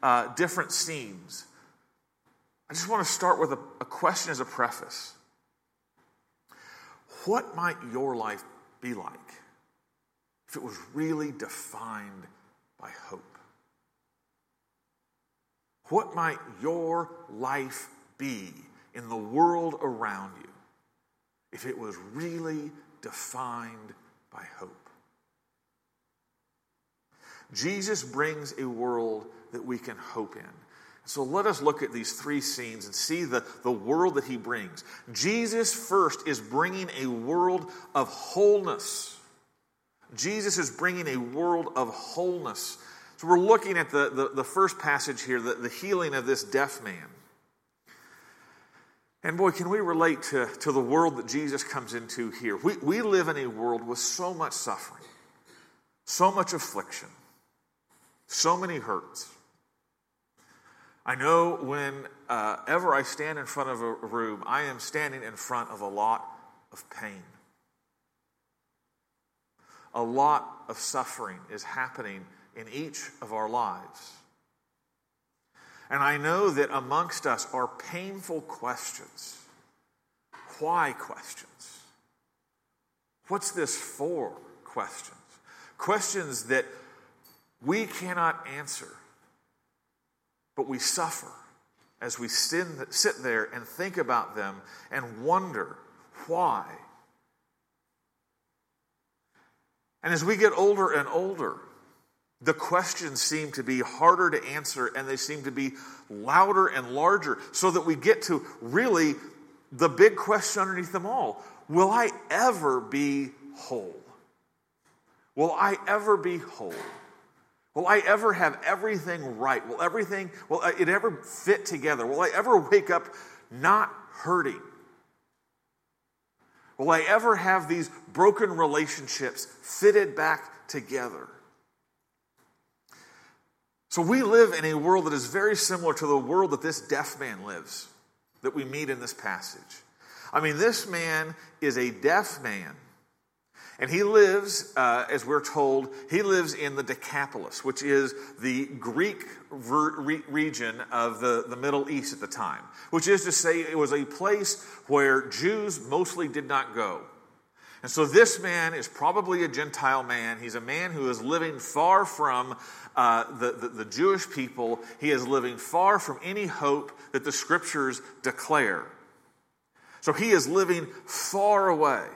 uh, 0.02 0.34
different 0.34 0.72
scenes, 0.72 1.46
I 2.68 2.74
just 2.74 2.90
want 2.90 3.06
to 3.06 3.14
start 3.14 3.40
with 3.40 3.52
a, 3.52 3.60
a 3.82 3.86
question 3.86 4.32
as 4.32 4.40
a 4.40 4.46
preface. 4.46 5.14
What 7.26 7.56
might 7.56 7.78
your 7.94 8.16
life 8.16 8.44
be 8.82 8.96
like 8.96 9.14
if 10.50 10.56
it 10.56 10.64
was 10.64 10.76
really 10.92 11.32
defined 11.32 12.24
by 12.82 12.90
hope? 13.10 13.38
What 15.90 16.16
might 16.16 16.40
your 16.64 17.12
life 17.30 17.90
be 18.18 18.54
in 18.94 19.10
the 19.10 19.16
world 19.16 19.76
around 19.82 20.32
you 20.42 20.50
if 21.52 21.66
it 21.66 21.78
was 21.78 21.96
really 22.14 22.72
defined 23.02 23.94
by 24.32 24.44
hope? 24.58 24.90
Jesus 27.54 28.04
brings 28.04 28.54
a 28.60 28.66
world 28.66 29.28
that 29.52 29.66
we 29.66 29.78
can 29.78 29.98
hope 29.98 30.36
in. 30.36 30.44
So 31.06 31.24
let 31.24 31.46
us 31.46 31.62
look 31.62 31.84
at 31.84 31.94
these 31.94 32.14
three 32.14 32.42
scenes 32.42 32.86
and 32.86 32.96
see 32.96 33.26
the, 33.26 33.46
the 33.64 33.72
world 33.72 34.16
that 34.16 34.24
he 34.24 34.38
brings. 34.38 34.84
Jesus 35.14 35.74
first 35.74 36.28
is 36.28 36.40
bringing 36.40 36.90
a 37.00 37.06
world 37.06 37.72
of 37.94 38.08
wholeness. 38.08 39.16
Jesus 40.16 40.58
is 40.58 40.72
bringing 40.72 41.08
a 41.08 41.18
world 41.18 41.70
of 41.76 41.90
wholeness. 41.90 42.80
So 43.18 43.28
we're 43.28 43.40
looking 43.40 43.78
at 43.78 43.92
the, 43.92 44.10
the, 44.10 44.30
the 44.30 44.44
first 44.44 44.80
passage 44.80 45.22
here, 45.22 45.40
the, 45.40 45.54
the 45.54 45.70
healing 45.70 46.16
of 46.16 46.26
this 46.26 46.44
deaf 46.44 46.84
man. 46.84 47.06
And 49.26 49.38
boy, 49.38 49.50
can 49.50 49.72
we 49.72 49.80
relate 49.80 50.22
to, 50.30 50.46
to 50.60 50.72
the 50.72 50.80
world 50.80 51.18
that 51.18 51.28
Jesus 51.28 51.64
comes 51.64 51.96
into 51.96 52.30
here? 52.30 52.56
We, 52.58 52.78
we 52.78 53.02
live 53.02 53.28
in 53.28 53.38
a 53.38 53.48
world 53.48 53.86
with 53.86 53.98
so 53.98 54.36
much 54.36 54.54
suffering, 54.54 55.04
so 56.06 56.32
much 56.32 56.54
affliction, 56.54 57.08
so 58.28 58.56
many 58.56 58.78
hurts. 58.78 59.28
I 61.08 61.16
know 61.16 61.56
whenever 61.56 62.94
uh, 62.94 63.00
I 63.00 63.02
stand 63.02 63.40
in 63.40 63.48
front 63.48 63.72
of 63.72 63.82
a 63.82 63.94
room, 63.94 64.44
I 64.46 64.62
am 64.62 64.80
standing 64.80 65.24
in 65.24 65.34
front 65.34 65.72
of 65.72 65.82
a 65.82 65.88
lot 65.88 66.24
of 66.72 66.88
pain. 66.92 67.24
A 69.96 70.04
lot 70.04 70.66
of 70.70 70.78
suffering 70.78 71.40
is 71.52 71.64
happening 71.64 72.28
in 72.56 72.68
each 72.72 73.00
of 73.24 73.34
our 73.34 73.50
lives. 73.50 74.12
And 75.90 76.02
I 76.02 76.18
know 76.18 76.50
that 76.50 76.70
amongst 76.72 77.26
us 77.28 77.48
are 77.54 77.68
painful 77.68 78.42
questions. 78.42 79.38
Why 80.60 80.94
questions? 80.94 81.80
What's 83.28 83.52
this 83.52 83.76
for 83.76 84.32
questions? 84.64 85.20
Questions 85.78 86.46
that 86.46 86.66
we 87.62 87.86
cannot 87.86 88.46
answer 88.48 88.96
but 90.56 90.68
we 90.68 90.80
suffer 90.80 91.32
as 92.02 92.18
we 92.18 92.28
sit 92.28 93.24
there 93.24 93.46
and 93.54 93.66
think 93.66 93.98
about 93.98 94.36
them 94.36 94.62
and 94.92 95.24
wonder 95.24 95.78
why. 96.28 96.66
And 100.04 100.14
as 100.14 100.24
we 100.24 100.38
get 100.38 100.54
older 100.56 100.92
and 100.92 101.08
older, 101.08 101.58
the 102.42 102.54
questions 102.54 103.22
seem 103.22 103.52
to 103.54 103.64
be 103.64 103.80
harder 103.80 104.30
to 104.30 104.46
answer 104.48 104.88
and 104.96 105.08
they 105.08 105.16
seem 105.16 105.44
to 105.44 105.52
be 105.52 105.72
louder 106.10 106.68
and 106.68 106.92
larger, 106.92 107.40
so 107.52 107.72
that 107.72 107.86
we 107.86 107.96
get 107.96 108.22
to 108.24 108.46
really 108.62 109.16
the 109.72 109.90
big 109.90 110.16
question 110.16 110.62
underneath 110.62 110.92
them 110.92 111.06
all 111.06 111.44
Will 111.68 111.90
I 111.90 112.10
ever 112.30 112.80
be 112.80 113.32
whole? 113.56 113.96
Will 115.36 115.52
I 115.52 115.78
ever 115.88 116.16
be 116.16 116.38
whole? 116.38 116.74
Will 117.74 117.88
I 117.88 118.00
ever 118.00 118.32
have 118.32 118.58
everything 118.66 119.38
right? 119.38 119.68
Will 119.68 119.82
everything, 119.82 120.32
will 120.48 120.62
it 120.62 120.88
ever 120.88 121.12
fit 121.24 121.66
together? 121.66 122.06
Will 122.06 122.22
I 122.22 122.30
ever 122.34 122.58
wake 122.58 122.90
up 122.90 123.04
not 123.52 123.92
hurting? 124.12 124.62
Will 126.78 126.90
I 126.90 127.02
ever 127.02 127.36
have 127.36 127.68
these 127.68 127.90
broken 128.14 128.52
relationships 128.52 129.46
fitted 129.62 130.16
back 130.16 130.68
together? 130.68 131.28
So 133.96 134.02
we 134.02 134.24
live 134.24 134.52
in 134.52 134.66
a 134.66 134.74
world 134.74 135.06
that 135.06 135.14
is 135.14 135.28
very 135.28 135.56
similar 135.56 135.94
to 135.94 136.06
the 136.06 136.18
world 136.18 136.52
that 136.52 136.62
this 136.62 136.82
deaf 136.82 137.18
man 137.18 137.46
lives, 137.46 137.88
that 138.42 138.54
we 138.54 138.66
meet 138.66 138.90
in 138.90 139.00
this 139.00 139.14
passage. 139.14 139.62
I 140.34 140.42
mean, 140.42 140.58
this 140.58 140.86
man 140.86 141.34
is 141.62 141.78
a 141.78 141.92
deaf 141.92 142.44
man 142.44 142.76
and 143.80 143.90
he 143.90 144.04
lives, 144.04 144.74
uh, 144.76 145.06
as 145.10 145.26
we're 145.26 145.42
told, 145.42 145.94
he 146.10 146.24
lives 146.24 146.54
in 146.54 146.76
the 146.76 146.84
Decapolis, 146.84 147.64
which 147.64 147.84
is 147.84 148.14
the 148.42 148.66
Greek 148.66 149.28
re- 149.50 150.24
region 150.28 150.82
of 150.92 151.22
the, 151.22 151.46
the 151.48 151.56
Middle 151.56 151.90
East 151.90 152.12
at 152.12 152.20
the 152.20 152.28
time, 152.28 152.64
which 152.90 153.08
is 153.08 153.24
to 153.24 153.32
say, 153.32 153.62
it 153.62 153.78
was 153.78 153.94
a 153.94 154.04
place 154.04 154.62
where 154.88 155.30
Jews 155.30 155.80
mostly 155.88 156.28
did 156.28 156.50
not 156.50 156.76
go. 156.76 157.00
And 157.86 157.92
so 157.92 158.08
this 158.08 158.40
man 158.40 158.74
is 158.74 158.88
probably 158.88 159.44
a 159.44 159.48
Gentile 159.48 160.02
man. 160.02 160.40
He's 160.42 160.56
a 160.56 160.60
man 160.60 160.92
who 160.92 161.08
is 161.12 161.22
living 161.22 161.60
far 161.60 162.04
from 162.04 162.58
uh, 162.96 163.32
the, 163.38 163.52
the, 163.52 163.68
the 163.68 163.86
Jewish 163.86 164.28
people. 164.28 164.80
He 165.00 165.12
is 165.12 165.28
living 165.28 165.58
far 165.58 166.00
from 166.00 166.18
any 166.24 166.48
hope 166.48 166.92
that 167.12 167.24
the 167.24 167.32
scriptures 167.32 168.02
declare. 168.24 168.86
So 170.02 170.14
he 170.14 170.32
is 170.32 170.48
living 170.48 170.88
far 171.06 171.70
away. 171.70 172.08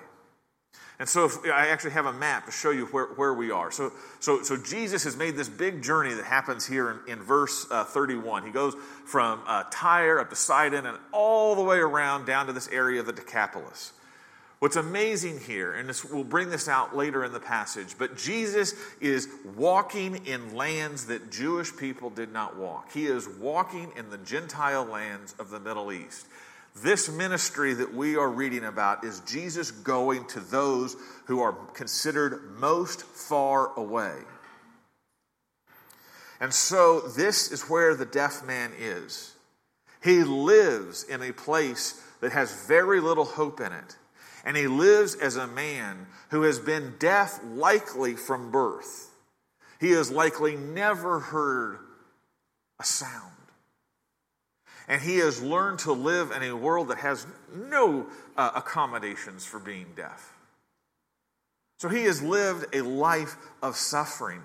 And 0.97 1.07
so 1.07 1.25
if, 1.25 1.45
I 1.45 1.67
actually 1.67 1.91
have 1.91 2.07
a 2.07 2.13
map 2.13 2.47
to 2.47 2.51
show 2.51 2.71
you 2.71 2.87
where, 2.87 3.05
where 3.05 3.35
we 3.35 3.51
are. 3.51 3.69
So, 3.69 3.91
so, 4.19 4.41
so 4.41 4.57
Jesus 4.57 5.03
has 5.03 5.15
made 5.15 5.37
this 5.37 5.49
big 5.49 5.83
journey 5.83 6.15
that 6.15 6.25
happens 6.25 6.65
here 6.65 6.99
in, 7.07 7.19
in 7.19 7.19
verse 7.21 7.67
uh, 7.69 7.83
31. 7.83 8.43
He 8.43 8.49
goes 8.49 8.73
from 9.05 9.43
uh, 9.45 9.65
Tyre 9.69 10.19
up 10.19 10.31
to 10.31 10.35
Sidon 10.35 10.87
and 10.87 10.97
all 11.11 11.53
the 11.53 11.63
way 11.63 11.77
around 11.77 12.25
down 12.25 12.47
to 12.47 12.53
this 12.53 12.67
area 12.69 13.01
of 13.01 13.05
the 13.05 13.13
Decapolis. 13.13 13.93
What's 14.59 14.75
amazing 14.75 15.39
here, 15.39 15.71
and 15.71 15.87
this, 15.87 16.03
we'll 16.03 16.25
bring 16.25 16.49
this 16.49 16.67
out 16.67 16.93
later 16.93 17.23
in 17.23 17.31
the 17.31 17.39
passage, 17.39 17.95
but 17.97 18.17
Jesus 18.17 18.73
is 18.99 19.29
walking 19.55 20.25
in 20.25 20.53
lands 20.53 21.05
that 21.05 21.31
Jewish 21.31 21.75
people 21.77 22.09
did 22.09 22.33
not 22.33 22.57
walk. 22.57 22.91
He 22.91 23.05
is 23.05 23.25
walking 23.25 23.93
in 23.95 24.09
the 24.09 24.17
Gentile 24.17 24.83
lands 24.83 25.33
of 25.39 25.49
the 25.49 25.61
Middle 25.61 25.93
East. 25.93 26.27
This 26.75 27.09
ministry 27.09 27.73
that 27.73 27.93
we 27.93 28.17
are 28.17 28.29
reading 28.29 28.65
about 28.65 29.05
is 29.05 29.21
Jesus 29.21 29.71
going 29.71 30.27
to 30.27 30.41
those 30.41 30.97
who 31.27 31.39
are 31.39 31.53
considered 31.73 32.41
most 32.59 33.03
far 33.03 33.73
away. 33.77 34.15
And 36.41 36.53
so, 36.53 36.99
this 36.99 37.49
is 37.51 37.63
where 37.63 37.95
the 37.95 38.05
deaf 38.05 38.45
man 38.45 38.71
is. 38.77 39.33
He 40.03 40.23
lives 40.23 41.03
in 41.03 41.21
a 41.21 41.31
place 41.31 42.01
that 42.19 42.33
has 42.33 42.67
very 42.67 42.99
little 42.99 43.25
hope 43.25 43.61
in 43.61 43.71
it. 43.71 43.95
And 44.49 44.57
he 44.57 44.65
lives 44.65 45.13
as 45.13 45.35
a 45.35 45.45
man 45.45 46.07
who 46.31 46.41
has 46.41 46.57
been 46.57 46.95
deaf 46.97 47.39
likely 47.53 48.15
from 48.15 48.49
birth. 48.49 49.11
He 49.79 49.91
has 49.91 50.09
likely 50.09 50.55
never 50.55 51.19
heard 51.19 51.77
a 52.79 52.83
sound 52.83 53.29
and 54.89 54.99
he 54.99 55.17
has 55.17 55.41
learned 55.41 55.79
to 55.79 55.93
live 55.93 56.31
in 56.31 56.41
a 56.41 56.55
world 56.55 56.87
that 56.87 56.97
has 56.97 57.25
no 57.55 58.07
uh, 58.35 58.51
accommodations 58.55 59.45
for 59.45 59.59
being 59.59 59.85
deaf. 59.95 60.33
So 61.77 61.87
he 61.87 62.03
has 62.05 62.23
lived 62.23 62.75
a 62.75 62.81
life 62.81 63.37
of 63.61 63.75
suffering, 63.75 64.41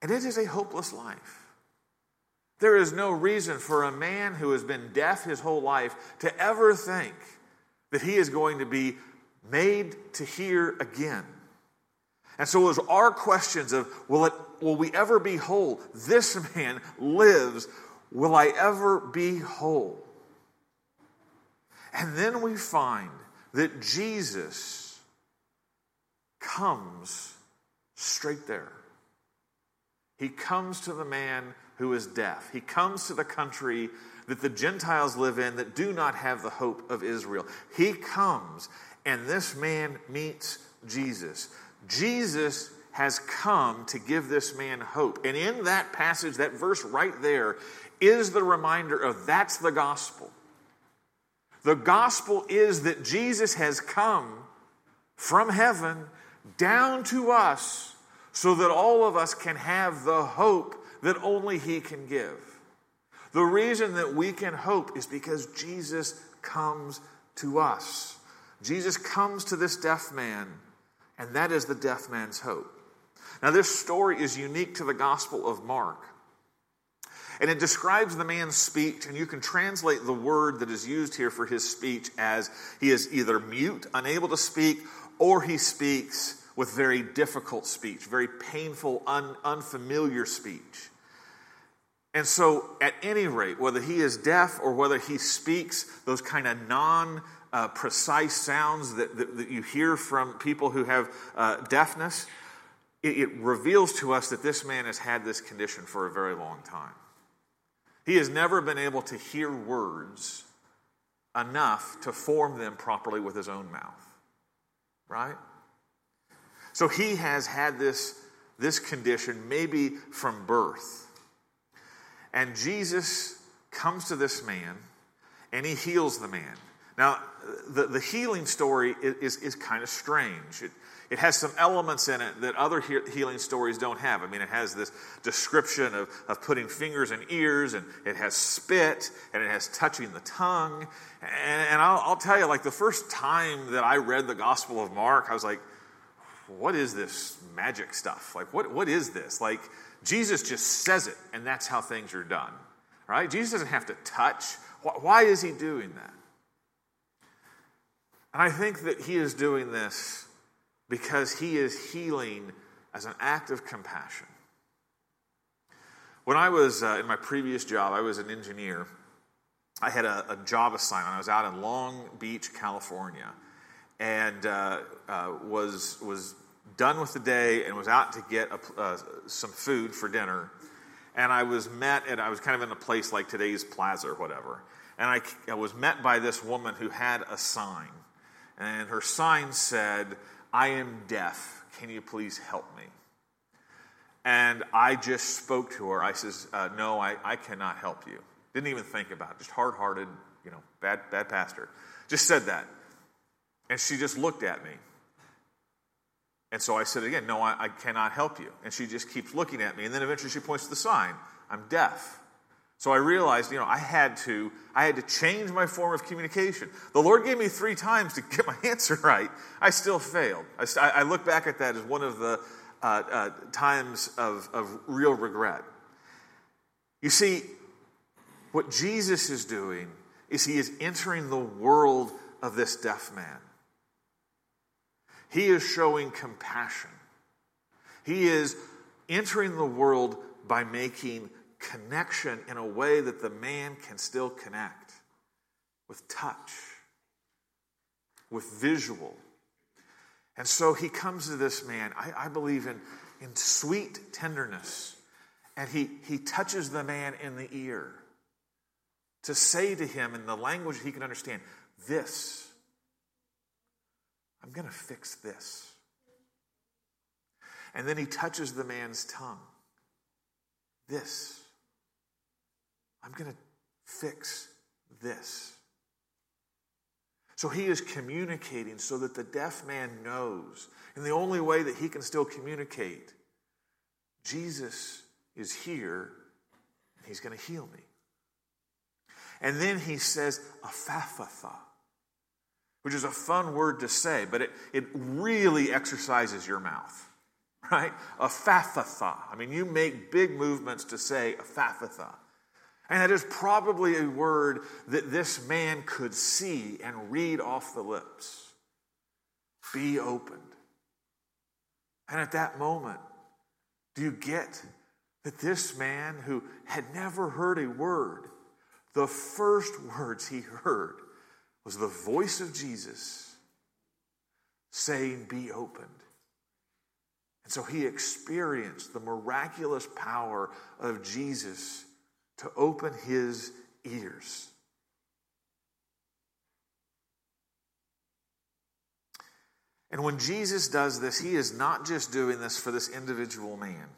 and 0.00 0.10
it 0.10 0.24
is 0.24 0.38
a 0.38 0.46
hopeless 0.46 0.94
life. 0.94 1.44
There 2.58 2.76
is 2.76 2.90
no 2.90 3.10
reason 3.10 3.58
for 3.58 3.84
a 3.84 3.92
man 3.92 4.34
who 4.34 4.50
has 4.52 4.64
been 4.64 4.92
deaf 4.94 5.24
his 5.24 5.40
whole 5.40 5.60
life 5.60 5.94
to 6.20 6.36
ever 6.42 6.74
think 6.74 7.14
that 7.90 8.02
he 8.02 8.16
is 8.16 8.28
going 8.28 8.58
to 8.58 8.66
be 8.66 8.96
made 9.50 9.96
to 10.14 10.24
hear 10.24 10.76
again. 10.80 11.24
And 12.38 12.48
so, 12.48 12.70
as 12.70 12.78
our 12.88 13.10
questions 13.10 13.72
of 13.72 13.88
will, 14.08 14.26
it, 14.26 14.32
will 14.60 14.76
we 14.76 14.92
ever 14.92 15.18
be 15.18 15.36
whole? 15.36 15.80
This 15.94 16.38
man 16.54 16.80
lives 16.98 17.66
Will 18.10 18.34
I 18.34 18.46
ever 18.46 19.00
be 19.00 19.38
whole? 19.38 20.02
And 21.92 22.16
then 22.16 22.40
we 22.42 22.56
find 22.56 23.10
that 23.52 23.80
Jesus 23.82 24.98
comes 26.40 27.34
straight 27.96 28.46
there. 28.46 28.72
He 30.18 30.28
comes 30.28 30.80
to 30.82 30.92
the 30.92 31.04
man 31.04 31.54
who 31.76 31.92
is 31.92 32.06
deaf. 32.06 32.50
He 32.52 32.60
comes 32.60 33.06
to 33.06 33.14
the 33.14 33.24
country 33.24 33.88
that 34.26 34.40
the 34.40 34.48
Gentiles 34.48 35.16
live 35.16 35.38
in 35.38 35.56
that 35.56 35.76
do 35.76 35.92
not 35.92 36.14
have 36.16 36.42
the 36.42 36.50
hope 36.50 36.90
of 36.90 37.02
Israel. 37.02 37.46
He 37.76 37.92
comes, 37.92 38.68
and 39.06 39.26
this 39.26 39.56
man 39.56 39.98
meets 40.08 40.58
Jesus. 40.86 41.48
Jesus 41.88 42.70
has 42.90 43.20
come 43.20 43.84
to 43.86 43.98
give 43.98 44.28
this 44.28 44.56
man 44.58 44.80
hope. 44.80 45.24
And 45.24 45.36
in 45.36 45.64
that 45.64 45.92
passage, 45.92 46.36
that 46.36 46.52
verse 46.52 46.84
right 46.84 47.14
there, 47.22 47.56
is 48.00 48.32
the 48.32 48.42
reminder 48.42 48.96
of 48.96 49.24
that's 49.26 49.56
the 49.56 49.70
gospel. 49.70 50.30
The 51.64 51.74
gospel 51.74 52.44
is 52.48 52.82
that 52.82 53.04
Jesus 53.04 53.54
has 53.54 53.80
come 53.80 54.44
from 55.16 55.48
heaven 55.48 56.06
down 56.56 57.04
to 57.04 57.30
us 57.30 57.94
so 58.32 58.54
that 58.56 58.70
all 58.70 59.04
of 59.04 59.16
us 59.16 59.34
can 59.34 59.56
have 59.56 60.04
the 60.04 60.22
hope 60.22 60.74
that 61.02 61.16
only 61.22 61.58
He 61.58 61.80
can 61.80 62.06
give. 62.06 62.58
The 63.32 63.42
reason 63.42 63.94
that 63.94 64.14
we 64.14 64.32
can 64.32 64.54
hope 64.54 64.96
is 64.96 65.06
because 65.06 65.46
Jesus 65.46 66.20
comes 66.42 67.00
to 67.36 67.58
us. 67.58 68.16
Jesus 68.62 68.96
comes 68.96 69.44
to 69.44 69.56
this 69.56 69.76
deaf 69.76 70.12
man, 70.12 70.48
and 71.18 71.34
that 71.34 71.52
is 71.52 71.66
the 71.66 71.74
deaf 71.74 72.10
man's 72.10 72.40
hope. 72.40 72.72
Now, 73.42 73.50
this 73.50 73.78
story 73.78 74.20
is 74.20 74.36
unique 74.36 74.76
to 74.76 74.84
the 74.84 74.94
Gospel 74.94 75.48
of 75.48 75.64
Mark. 75.64 76.02
And 77.40 77.50
it 77.50 77.60
describes 77.60 78.16
the 78.16 78.24
man's 78.24 78.56
speech, 78.56 79.06
and 79.06 79.16
you 79.16 79.26
can 79.26 79.40
translate 79.40 80.04
the 80.04 80.12
word 80.12 80.58
that 80.58 80.70
is 80.70 80.88
used 80.88 81.14
here 81.14 81.30
for 81.30 81.46
his 81.46 81.68
speech 81.68 82.10
as 82.18 82.50
he 82.80 82.90
is 82.90 83.12
either 83.12 83.38
mute, 83.38 83.86
unable 83.94 84.28
to 84.28 84.36
speak, 84.36 84.78
or 85.20 85.42
he 85.42 85.56
speaks 85.56 86.37
with 86.58 86.74
very 86.74 87.02
difficult 87.02 87.64
speech, 87.66 88.06
very 88.06 88.26
painful, 88.26 89.00
un, 89.06 89.36
unfamiliar 89.44 90.26
speech. 90.26 90.90
And 92.12 92.26
so, 92.26 92.70
at 92.80 92.94
any 93.00 93.28
rate, 93.28 93.60
whether 93.60 93.80
he 93.80 94.00
is 94.00 94.16
deaf 94.16 94.58
or 94.60 94.74
whether 94.74 94.98
he 94.98 95.18
speaks 95.18 95.84
those 96.04 96.20
kind 96.20 96.48
of 96.48 96.60
non 96.68 97.22
uh, 97.52 97.68
precise 97.68 98.34
sounds 98.34 98.96
that, 98.96 99.16
that, 99.16 99.36
that, 99.36 99.50
you 99.52 99.62
hear 99.62 99.96
from 99.96 100.32
people 100.32 100.70
who 100.70 100.82
have 100.82 101.08
uh, 101.36 101.58
deafness, 101.68 102.26
it, 103.04 103.16
it 103.16 103.36
reveals 103.36 103.92
to 104.00 104.12
us 104.12 104.28
that 104.30 104.42
this 104.42 104.64
man 104.64 104.84
has 104.84 104.98
had 104.98 105.24
this 105.24 105.40
condition 105.40 105.84
for 105.84 106.08
a 106.08 106.10
very 106.10 106.34
long 106.34 106.58
time. 106.64 106.94
He 108.04 108.16
has 108.16 108.28
never 108.28 108.60
been 108.60 108.78
able 108.78 109.02
to 109.02 109.16
hear 109.16 109.54
words 109.54 110.42
enough 111.38 112.00
to 112.00 112.10
form 112.12 112.58
them 112.58 112.74
properly 112.74 113.20
with 113.20 113.36
his 113.36 113.48
own 113.48 113.70
mouth. 113.70 114.16
Right? 115.06 115.36
So 116.78 116.86
he 116.86 117.16
has 117.16 117.44
had 117.44 117.80
this, 117.80 118.14
this 118.56 118.78
condition 118.78 119.48
maybe 119.48 119.88
from 120.12 120.46
birth. 120.46 121.08
And 122.32 122.54
Jesus 122.54 123.36
comes 123.72 124.04
to 124.10 124.14
this 124.14 124.46
man 124.46 124.76
and 125.52 125.66
he 125.66 125.74
heals 125.74 126.20
the 126.20 126.28
man. 126.28 126.54
Now, 126.96 127.18
the, 127.68 127.88
the 127.88 127.98
healing 127.98 128.46
story 128.46 128.94
is, 129.02 129.16
is, 129.16 129.36
is 129.38 129.54
kind 129.56 129.82
of 129.82 129.88
strange. 129.88 130.62
It, 130.62 130.70
it 131.10 131.18
has 131.18 131.36
some 131.36 131.50
elements 131.58 132.06
in 132.06 132.20
it 132.20 132.40
that 132.42 132.54
other 132.54 132.80
he- 132.80 133.10
healing 133.12 133.38
stories 133.38 133.76
don't 133.76 133.98
have. 133.98 134.22
I 134.22 134.28
mean, 134.28 134.40
it 134.40 134.48
has 134.50 134.72
this 134.72 134.92
description 135.24 135.96
of, 135.96 136.08
of 136.28 136.40
putting 136.42 136.68
fingers 136.68 137.10
in 137.10 137.24
ears, 137.28 137.74
and 137.74 137.84
it 138.06 138.14
has 138.14 138.34
spit, 138.34 139.10
and 139.34 139.42
it 139.42 139.50
has 139.50 139.66
touching 139.66 140.12
the 140.12 140.20
tongue. 140.20 140.86
And, 141.22 141.68
and 141.72 141.82
I'll, 141.82 142.02
I'll 142.04 142.16
tell 142.16 142.38
you, 142.38 142.46
like 142.46 142.62
the 142.62 142.70
first 142.70 143.10
time 143.10 143.72
that 143.72 143.82
I 143.82 143.96
read 143.96 144.28
the 144.28 144.36
Gospel 144.36 144.80
of 144.80 144.92
Mark, 144.92 145.26
I 145.28 145.34
was 145.34 145.42
like, 145.42 145.58
what 146.48 146.74
is 146.74 146.94
this 146.94 147.36
magic 147.54 147.94
stuff? 147.94 148.34
Like, 148.34 148.52
what, 148.52 148.72
what 148.72 148.88
is 148.88 149.10
this? 149.10 149.40
Like, 149.40 149.60
Jesus 150.04 150.48
just 150.48 150.64
says 150.84 151.06
it, 151.06 151.16
and 151.32 151.46
that's 151.46 151.66
how 151.66 151.80
things 151.80 152.14
are 152.14 152.24
done, 152.24 152.52
right? 153.06 153.30
Jesus 153.30 153.52
doesn't 153.52 153.68
have 153.68 153.86
to 153.86 153.96
touch. 154.04 154.44
Why 154.82 155.22
is 155.22 155.42
he 155.42 155.52
doing 155.52 155.92
that? 155.96 156.14
And 158.32 158.42
I 158.42 158.50
think 158.50 158.82
that 158.82 159.02
he 159.02 159.16
is 159.16 159.34
doing 159.34 159.72
this 159.72 160.26
because 160.88 161.38
he 161.38 161.56
is 161.56 161.92
healing 161.92 162.52
as 162.94 163.04
an 163.04 163.14
act 163.20 163.50
of 163.50 163.64
compassion. 163.66 164.26
When 166.24 166.36
I 166.36 166.48
was 166.50 166.82
uh, 166.82 166.98
in 167.00 167.06
my 167.06 167.16
previous 167.16 167.64
job, 167.64 167.92
I 167.92 168.00
was 168.00 168.18
an 168.18 168.30
engineer. 168.30 168.86
I 169.80 169.90
had 169.90 170.04
a, 170.04 170.24
a, 170.28 170.36
job 170.44 170.74
assignment. 170.74 171.14
I 171.14 171.18
was 171.18 171.28
out 171.28 171.50
in 171.52 171.62
Long 171.62 172.10
Beach, 172.18 172.52
California, 172.52 173.30
and 174.00 174.46
uh, 174.46 174.80
uh, 175.08 175.32
was 175.44 175.98
was 176.00 176.34
done 176.76 177.00
with 177.00 177.12
the 177.12 177.20
day 177.20 177.64
and 177.64 177.76
was 177.76 177.88
out 177.88 178.12
to 178.12 178.24
get 178.30 178.48
a, 178.50 178.80
uh, 178.80 178.96
some 179.26 179.50
food 179.50 179.94
for 179.94 180.08
dinner. 180.08 180.50
And 181.14 181.32
I 181.32 181.42
was 181.42 181.68
met, 181.68 182.04
and 182.08 182.20
I 182.20 182.28
was 182.30 182.38
kind 182.38 182.54
of 182.54 182.62
in 182.62 182.70
a 182.70 182.78
place 182.78 183.12
like 183.12 183.28
today's 183.28 183.64
plaza 183.64 184.08
or 184.08 184.14
whatever. 184.14 184.62
And 184.98 185.08
I, 185.08 185.20
I 185.50 185.54
was 185.54 185.74
met 185.74 186.02
by 186.02 186.20
this 186.20 186.44
woman 186.44 186.74
who 186.74 186.88
had 186.88 187.22
a 187.30 187.36
sign. 187.36 187.88
And 188.56 188.88
her 188.88 189.00
sign 189.00 189.52
said, 189.52 190.16
I 190.52 190.68
am 190.68 191.02
deaf. 191.08 191.64
Can 191.78 191.90
you 191.90 192.00
please 192.00 192.38
help 192.38 192.64
me? 192.76 192.84
And 194.24 194.64
I 194.72 194.96
just 194.96 195.36
spoke 195.36 195.72
to 195.72 195.90
her. 195.90 196.02
I 196.02 196.12
says, 196.12 196.46
uh, 196.52 196.68
No, 196.76 197.00
I, 197.00 197.16
I 197.24 197.36
cannot 197.36 197.78
help 197.78 198.06
you. 198.06 198.20
Didn't 198.54 198.68
even 198.68 198.84
think 198.84 199.10
about 199.10 199.32
it. 199.32 199.38
Just 199.38 199.50
hard 199.50 199.74
hearted, 199.74 200.08
you 200.44 200.50
know, 200.50 200.62
bad, 200.80 201.00
bad 201.10 201.28
pastor. 201.28 201.68
Just 202.08 202.26
said 202.26 202.46
that. 202.46 202.66
And 203.70 203.78
she 203.78 203.96
just 203.96 204.16
looked 204.16 204.42
at 204.42 204.64
me. 204.64 204.70
And 206.50 206.62
so 206.62 206.76
I 206.76 206.84
said 206.84 207.02
again, 207.04 207.26
No, 207.26 207.40
I, 207.40 207.56
I, 207.58 207.68
cannot 207.68 208.12
help 208.12 208.40
you. 208.40 208.50
And 208.64 208.72
she 208.72 208.86
just 208.86 209.10
keeps 209.10 209.34
looking 209.34 209.60
at 209.60 209.76
me. 209.76 209.84
And 209.84 209.94
then 209.94 210.02
eventually 210.02 210.30
she 210.30 210.40
points 210.40 210.64
to 210.64 210.70
the 210.70 210.76
sign 210.76 211.14
I'm 211.50 211.64
deaf. 211.68 212.20
So 212.78 212.92
I 212.92 212.96
realized, 212.96 213.50
you 213.50 213.58
know, 213.58 213.64
I 213.64 213.78
had 213.78 214.16
to, 214.18 214.52
I 214.72 214.86
had 214.86 214.96
to 214.96 215.02
change 215.02 215.50
my 215.50 215.66
form 215.66 215.92
of 215.94 216.04
communication. 216.04 216.70
The 216.92 217.02
Lord 217.02 217.24
gave 217.24 217.36
me 217.36 217.48
three 217.48 217.74
times 217.74 218.14
to 218.14 218.22
get 218.22 218.46
my 218.46 218.54
answer 218.64 218.96
right. 219.02 219.30
I 219.60 219.70
still 219.70 219.98
failed. 219.98 220.44
I, 220.58 220.90
I 220.90 221.02
look 221.02 221.26
back 221.26 221.48
at 221.48 221.58
that 221.58 221.74
as 221.74 221.82
one 221.82 222.02
of 222.02 222.18
the 222.18 222.38
uh, 222.80 222.86
uh, 222.86 223.30
times 223.50 224.10
of, 224.16 224.48
of 224.52 224.78
real 224.86 225.12
regret. 225.12 225.62
You 227.02 227.10
see, 227.10 227.42
what 228.52 228.70
Jesus 228.70 229.28
is 229.28 229.44
doing 229.44 229.90
is 230.28 230.44
he 230.44 230.58
is 230.58 230.70
entering 230.80 231.30
the 231.30 231.36
world 231.36 232.12
of 232.42 232.54
this 232.54 232.76
deaf 232.76 233.12
man. 233.14 233.38
He 235.30 235.46
is 235.46 235.62
showing 235.62 236.10
compassion. 236.10 236.90
He 238.04 238.28
is 238.28 238.56
entering 239.08 239.56
the 239.56 239.66
world 239.66 240.16
by 240.46 240.64
making 240.64 241.30
connection 241.58 242.40
in 242.48 242.56
a 242.56 242.66
way 242.66 243.00
that 243.00 243.20
the 243.20 243.30
man 243.30 243.76
can 243.86 243.98
still 243.98 244.30
connect 244.30 244.92
with 245.88 246.06
touch, 246.08 246.52
with 248.30 248.44
visual. 248.60 249.14
And 250.36 250.46
so 250.46 250.72
he 250.72 250.88
comes 250.88 251.28
to 251.28 251.36
this 251.36 251.66
man, 251.66 251.92
I, 251.96 252.12
I 252.16 252.28
believe, 252.28 252.66
in, 252.66 252.80
in 253.20 253.34
sweet 253.34 254.12
tenderness. 254.12 254.96
And 255.56 255.68
he, 255.68 255.90
he 256.06 256.18
touches 256.18 256.70
the 256.70 256.84
man 256.84 257.14
in 257.22 257.36
the 257.36 257.48
ear 257.52 257.92
to 259.24 259.34
say 259.34 259.74
to 259.74 259.86
him 259.86 260.14
in 260.14 260.26
the 260.26 260.36
language 260.36 260.78
he 260.82 260.92
can 260.92 261.02
understand, 261.02 261.42
This 261.88 262.47
I'm 264.42 264.50
going 264.50 264.66
to 264.66 264.72
fix 264.72 265.16
this. 265.16 265.72
And 267.74 267.86
then 267.86 267.96
he 267.96 268.06
touches 268.06 268.52
the 268.52 268.64
man's 268.64 269.04
tongue. 269.04 269.40
This. 270.88 271.40
I'm 273.02 273.12
going 273.12 273.30
to 273.30 273.36
fix 273.84 274.48
this. 275.02 275.54
So 277.36 277.48
he 277.48 277.66
is 277.66 277.80
communicating 277.80 278.78
so 278.78 278.98
that 278.98 279.14
the 279.14 279.22
deaf 279.22 279.64
man 279.66 280.02
knows. 280.02 280.68
And 280.96 281.04
the 281.04 281.10
only 281.10 281.40
way 281.40 281.62
that 281.62 281.76
he 281.76 281.88
can 281.88 282.02
still 282.02 282.24
communicate, 282.24 283.12
Jesus 284.24 285.02
is 285.36 285.54
here 285.54 286.10
and 286.96 287.06
he's 287.06 287.20
going 287.20 287.36
to 287.36 287.44
heal 287.44 287.68
me. 287.72 287.80
And 289.40 289.60
then 289.60 289.78
he 289.78 289.98
says, 289.98 290.40
Ephphatha 290.64 291.54
which 292.82 292.94
is 292.94 293.04
a 293.04 293.10
fun 293.10 293.54
word 293.54 293.80
to 293.80 293.88
say, 293.88 294.26
but 294.30 294.42
it, 294.42 294.50
it 294.72 294.84
really 294.94 295.72
exercises 295.72 296.46
your 296.46 296.60
mouth, 296.60 297.08
right? 297.72 297.92
Ephphatha. 298.20 299.16
I 299.30 299.36
mean, 299.36 299.52
you 299.52 299.64
make 299.64 300.10
big 300.10 300.32
movements 300.32 300.84
to 300.84 300.98
say 300.98 301.36
Ephphatha. 301.38 302.14
And 302.90 303.02
that 303.02 303.10
is 303.10 303.26
probably 303.28 303.98
a 303.98 304.08
word 304.08 304.60
that 304.88 305.10
this 305.10 305.46
man 305.46 305.82
could 305.84 306.14
see 306.14 306.78
and 306.82 307.10
read 307.10 307.40
off 307.40 307.74
the 307.74 307.82
lips. 307.82 308.52
Be 309.74 309.98
opened. 309.98 310.40
And 312.08 312.18
at 312.18 312.32
that 312.32 312.58
moment, 312.58 313.00
do 313.94 314.02
you 314.02 314.12
get 314.12 314.62
that 315.24 315.38
this 315.38 315.76
man 315.76 316.16
who 316.24 316.42
had 316.64 316.84
never 316.94 317.28
heard 317.28 317.58
a 317.58 317.68
word, 317.68 318.30
the 318.94 319.06
first 319.06 319.74
words 319.82 320.26
he 320.26 320.40
heard 320.62 320.94
was 321.68 321.76
the 321.76 321.86
voice 321.86 322.40
of 322.40 322.54
Jesus 322.54 323.36
saying, 324.70 325.26
Be 325.28 325.52
opened. 325.52 325.86
And 327.44 327.52
so 327.52 327.62
he 327.62 327.84
experienced 327.84 328.94
the 328.94 329.00
miraculous 329.00 329.86
power 329.94 330.48
of 330.80 331.02
Jesus 331.02 331.84
to 332.38 332.50
open 332.56 332.94
his 333.06 333.52
ears. 333.84 334.48
And 339.90 340.02
when 340.02 340.18
Jesus 340.18 340.68
does 340.68 341.02
this, 341.02 341.20
he 341.20 341.36
is 341.36 341.52
not 341.52 341.86
just 341.86 342.12
doing 342.12 342.40
this 342.40 342.58
for 342.58 342.70
this 342.70 342.88
individual 342.88 343.58
man. 343.58 343.88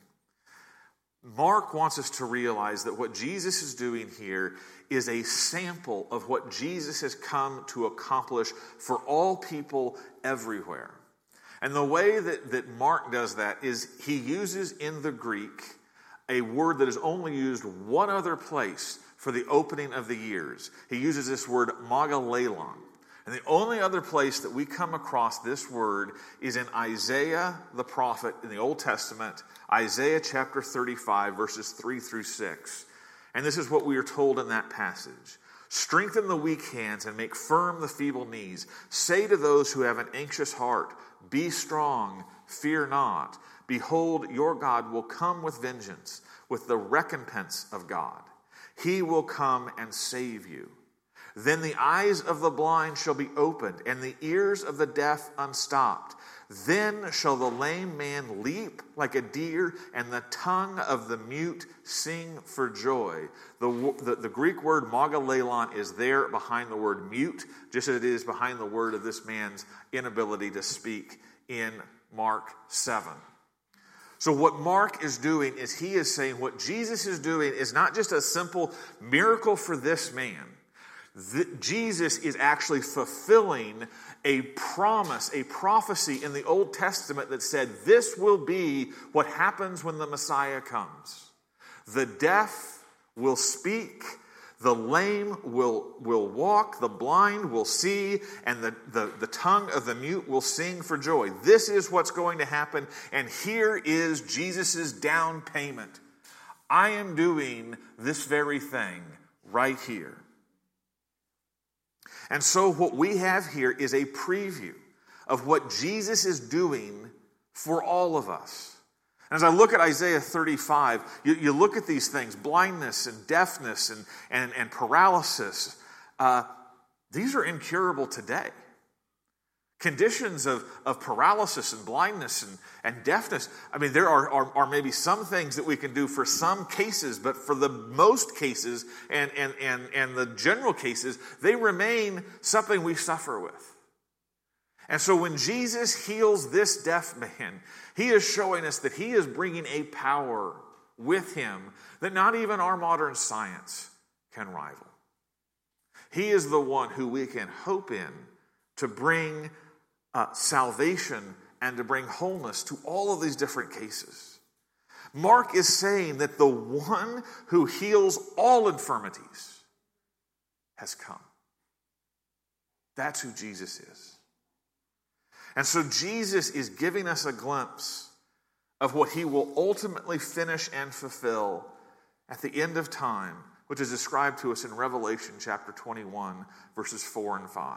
Mark 1.23 1.75
wants 1.75 1.99
us 1.99 2.11
to 2.11 2.25
realize 2.25 2.85
that 2.85 2.99
what 2.99 3.15
Jesus 3.15 3.63
is 3.63 3.75
doing 3.75 4.11
here 4.19 4.55
is 4.89 5.09
a 5.09 5.23
sample 5.23 6.07
of 6.11 6.29
what 6.29 6.51
Jesus 6.51 7.03
has 7.03 7.15
come 7.15 7.65
to 7.69 7.87
accomplish 7.87 8.49
for 8.79 8.97
all 9.01 9.37
people 9.37 9.97
everywhere. 10.25 10.95
And 11.63 11.75
the 11.75 11.85
way 11.85 12.19
that, 12.19 12.51
that 12.53 12.69
Mark 12.69 13.13
does 13.13 13.37
that 13.37 13.63
is 13.63 13.89
he 14.05 14.17
uses 14.17 14.73
in 14.73 15.03
the 15.03 15.13
Greek 15.13 15.63
a 16.31 16.41
word 16.41 16.79
that 16.79 16.89
is 16.89 16.97
only 16.97 17.37
used 17.37 17.65
one 17.65 18.09
other 18.09 18.37
place 18.37 18.99
for 19.17 19.31
the 19.31 19.45
opening 19.47 19.93
of 19.93 20.09
the 20.09 20.17
years. 20.17 20.71
He 20.89 20.97
uses 20.97 21.29
this 21.29 21.47
word 21.47 21.71
mogalelon. 21.87 22.77
And 23.27 23.35
the 23.35 23.45
only 23.47 23.81
other 23.81 24.01
place 24.01 24.41
that 24.41 24.53
we 24.53 24.65
come 24.65 24.95
across 24.95 25.41
this 25.41 25.71
word 25.71 26.13
is 26.41 26.57
in 26.57 26.67
Isaiah 26.75 27.59
the 27.75 27.85
prophet 27.85 28.35
in 28.43 28.49
the 28.49 28.57
Old 28.57 28.79
Testament, 28.79 29.43
Isaiah 29.73 30.21
chapter 30.21 30.63
35, 30.63 31.37
verses 31.37 31.73
3 31.73 32.01
through 32.01 32.23
6. 32.23 32.87
And 33.35 33.45
this 33.45 33.59
is 33.59 33.71
what 33.71 33.87
we 33.87 33.97
are 33.97 34.03
told 34.03 34.39
in 34.39 34.49
that 34.49 34.71
passage 34.71 35.39
Strengthen 35.69 36.27
the 36.27 36.37
weak 36.37 36.65
hands 36.73 37.07
and 37.07 37.17
make 37.17 37.37
firm 37.37 37.81
the 37.81 37.87
feeble 37.87 38.27
knees. 38.27 38.67
Say 38.89 39.29
to 39.29 39.37
those 39.37 39.73
who 39.73 39.83
have 39.83 39.99
an 39.99 40.09
anxious 40.15 40.53
heart, 40.53 40.95
Be 41.31 41.49
strong, 41.49 42.25
fear 42.47 42.89
not. 42.89 43.39
Behold, 43.69 44.29
your 44.33 44.57
God 44.57 44.91
will 44.91 45.05
come 45.05 45.43
with 45.43 45.63
vengeance, 45.63 46.23
with 46.49 46.67
the 46.67 46.77
recompense 46.77 47.67
of 47.73 47.87
God. 47.87 48.21
He 48.83 49.01
will 49.01 49.23
come 49.23 49.71
and 49.79 49.95
save 49.95 50.49
you. 50.49 50.71
Then 51.37 51.63
the 51.63 51.75
eyes 51.77 52.21
of 52.21 52.41
the 52.41 52.51
blind 52.51 52.99
shall 52.99 53.15
be 53.15 53.29
opened, 53.37 53.83
and 53.87 54.03
the 54.03 54.17
ears 54.21 54.63
of 54.63 54.79
the 54.79 54.87
deaf 54.87 55.31
unstopped. 55.39 56.17
Then 56.67 57.13
shall 57.13 57.37
the 57.37 57.49
lame 57.49 57.97
man 57.97 58.43
leap 58.43 58.83
like 58.97 59.15
a 59.15 59.23
deer, 59.23 59.75
and 59.95 60.13
the 60.13 60.25
tongue 60.33 60.81
of 60.81 61.07
the 61.07 61.17
mute 61.17 61.67
sing 61.85 62.41
for 62.45 62.69
joy. 62.69 63.29
The, 63.61 63.95
the, 64.03 64.17
the, 64.17 64.29
Greek 64.29 64.65
word 64.65 64.87
mogalelon 64.87 65.77
is 65.77 65.93
there 65.93 66.27
behind 66.27 66.69
the 66.69 66.77
word 66.77 67.09
mute, 67.09 67.45
just 67.73 67.87
as 67.87 67.97
it 67.97 68.05
is 68.05 68.25
behind 68.25 68.59
the 68.59 68.67
word 68.67 68.95
of 68.95 69.05
this 69.05 69.25
man's 69.25 69.65
inability 69.93 70.51
to 70.51 70.63
speak 70.63 71.21
in 71.49 71.73
Mark 72.13 72.51
7. 72.67 73.13
So, 74.19 74.33
what 74.33 74.59
Mark 74.59 75.05
is 75.05 75.19
doing 75.19 75.57
is 75.57 75.73
he 75.73 75.95
is 75.95 76.13
saying 76.13 76.41
what 76.41 76.59
Jesus 76.59 77.07
is 77.07 77.21
doing 77.21 77.53
is 77.55 77.73
not 77.73 77.95
just 77.95 78.11
a 78.11 78.21
simple 78.21 78.73
miracle 79.01 79.55
for 79.55 79.77
this 79.77 80.13
man. 80.13 80.45
Jesus 81.61 82.19
is 82.19 82.37
actually 82.39 82.83
fulfilling 82.83 83.87
a 84.25 84.43
promise, 84.43 85.31
a 85.35 85.45
prophecy 85.45 86.23
in 86.25 86.33
the 86.33 86.45
Old 86.45 86.73
Testament 86.73 87.31
that 87.31 87.43
said 87.43 87.69
this 87.85 88.17
will 88.17 88.39
be 88.39 88.93
what 89.13 89.27
happens 89.27 89.83
when 89.83 89.99
the 89.99 90.07
Messiah 90.07 90.61
comes. 90.61 91.31
The 91.87 92.07
deaf 92.07 92.85
will 93.17 93.37
speak, 93.37 94.05
the 94.61 94.75
lame 94.75 95.37
will, 95.43 95.95
will 96.01 96.29
walk, 96.29 96.81
the 96.81 96.89
blind 96.89 97.51
will 97.51 97.65
see, 97.65 98.21
and 98.45 98.63
the, 98.63 98.75
the, 98.93 99.11
the 99.19 99.27
tongue 99.27 99.71
of 99.73 99.87
the 99.87 99.95
mute 99.95 100.29
will 100.29 100.43
sing 100.43 100.83
for 100.83 100.99
joy. 100.99 101.31
This 101.43 101.69
is 101.69 101.91
what's 101.91 102.11
going 102.11 102.39
to 102.39 102.45
happen, 102.45 102.87
and 103.11 103.29
here 103.29 103.77
is 103.77 104.21
Jesus' 104.21 104.93
down 104.93 105.41
payment. 105.41 106.01
I 106.69 106.91
am 106.91 107.17
doing 107.17 107.77
this 107.99 108.25
very 108.25 108.61
thing 108.61 109.03
right 109.51 109.81
here. 109.81 110.20
And 112.31 112.43
so, 112.43 112.73
what 112.73 112.95
we 112.95 113.17
have 113.17 113.47
here 113.49 113.73
is 113.73 113.93
a 113.93 114.05
preview 114.05 114.75
of 115.27 115.47
what 115.47 115.71
Jesus 115.71 116.25
is 116.25 116.41
doing 116.41 117.11
for 117.53 117.83
all 117.83 118.17
of 118.17 118.29
us. 118.31 118.77
And 119.31 119.37
As 119.37 119.43
I 119.43 119.49
look 119.49 119.73
at 119.73 119.81
Isaiah 119.81 120.21
35, 120.21 121.03
you, 121.25 121.35
you 121.35 121.53
look 121.53 121.77
at 121.77 121.87
these 121.87 122.09
things 122.09 122.35
blindness 122.35 123.07
and 123.07 123.27
deafness 123.27 123.91
and, 123.91 124.05
and, 124.31 124.53
and 124.57 124.71
paralysis. 124.71 125.77
Uh, 126.19 126.45
these 127.13 127.35
are 127.35 127.45
incurable 127.45 128.07
today. 128.07 128.49
Conditions 129.81 130.45
of, 130.45 130.65
of 130.85 131.01
paralysis 131.01 131.73
and 131.73 131.85
blindness 131.87 132.43
and, 132.43 132.59
and 132.85 133.03
deafness. 133.03 133.49
I 133.73 133.79
mean, 133.79 133.93
there 133.95 134.09
are, 134.09 134.31
are, 134.31 134.53
are, 134.55 134.67
maybe 134.67 134.93
some 134.93 135.25
things 135.25 135.57
that 135.57 135.67
we 135.67 135.77
can 135.77 135.95
do 135.95 136.07
for 136.07 136.27
some 136.27 136.67
cases, 136.67 137.19
but 137.19 137.35
for 137.35 137.55
the 137.55 137.71
most 137.71 138.37
cases 138.37 138.85
and, 139.09 139.31
and, 139.37 139.55
and, 139.61 139.89
and 139.95 140.15
the 140.15 140.27
general 140.27 140.75
cases, 140.75 141.19
they 141.43 141.57
remain 141.57 142.23
something 142.43 142.83
we 142.83 142.95
suffer 142.95 143.41
with. 143.41 143.75
And 144.91 145.01
so 145.01 145.17
when 145.17 145.39
Jesus 145.39 146.07
heals 146.07 146.51
this 146.51 146.83
deaf 146.83 147.17
man, 147.17 147.63
he 147.97 148.09
is 148.09 148.29
showing 148.29 148.67
us 148.67 148.81
that 148.81 148.93
he 148.93 149.13
is 149.13 149.27
bringing 149.27 149.65
a 149.67 149.85
power 149.85 150.57
with 150.99 151.35
him 151.35 151.73
that 152.01 152.13
not 152.13 152.35
even 152.35 152.61
our 152.61 152.77
modern 152.77 153.15
science 153.15 153.89
can 154.35 154.51
rival. 154.51 154.87
He 156.13 156.29
is 156.29 156.51
the 156.51 156.61
one 156.61 156.91
who 156.91 157.09
we 157.09 157.27
can 157.27 157.49
hope 157.49 157.91
in 157.91 158.11
to 158.77 158.89
bring 158.89 159.51
uh, 160.15 160.33
salvation 160.33 161.35
and 161.63 161.77
to 161.77 161.85
bring 161.85 162.05
wholeness 162.07 162.63
to 162.65 162.79
all 162.85 163.13
of 163.13 163.21
these 163.21 163.37
different 163.37 163.73
cases. 163.73 164.39
Mark 165.13 165.55
is 165.55 165.69
saying 165.69 166.19
that 166.19 166.39
the 166.39 166.47
one 166.47 167.23
who 167.47 167.67
heals 167.67 168.19
all 168.37 168.69
infirmities 168.69 169.63
has 170.77 170.95
come. 170.95 171.21
That's 172.97 173.21
who 173.21 173.33
Jesus 173.33 173.81
is. 173.81 174.17
And 175.57 175.67
so 175.67 175.83
Jesus 175.83 176.51
is 176.51 176.69
giving 176.69 177.09
us 177.09 177.27
a 177.27 177.33
glimpse 177.33 178.09
of 178.81 178.95
what 178.95 179.11
he 179.11 179.25
will 179.25 179.53
ultimately 179.57 180.19
finish 180.19 180.71
and 180.73 180.95
fulfill 180.95 181.67
at 182.29 182.41
the 182.41 182.63
end 182.63 182.77
of 182.77 182.89
time, 182.89 183.37
which 183.67 183.81
is 183.81 183.91
described 183.91 184.39
to 184.39 184.53
us 184.53 184.65
in 184.65 184.75
Revelation 184.75 185.35
chapter 185.39 185.73
21, 185.73 186.47
verses 186.77 187.03
4 187.03 187.39
and 187.39 187.51
5. 187.51 187.77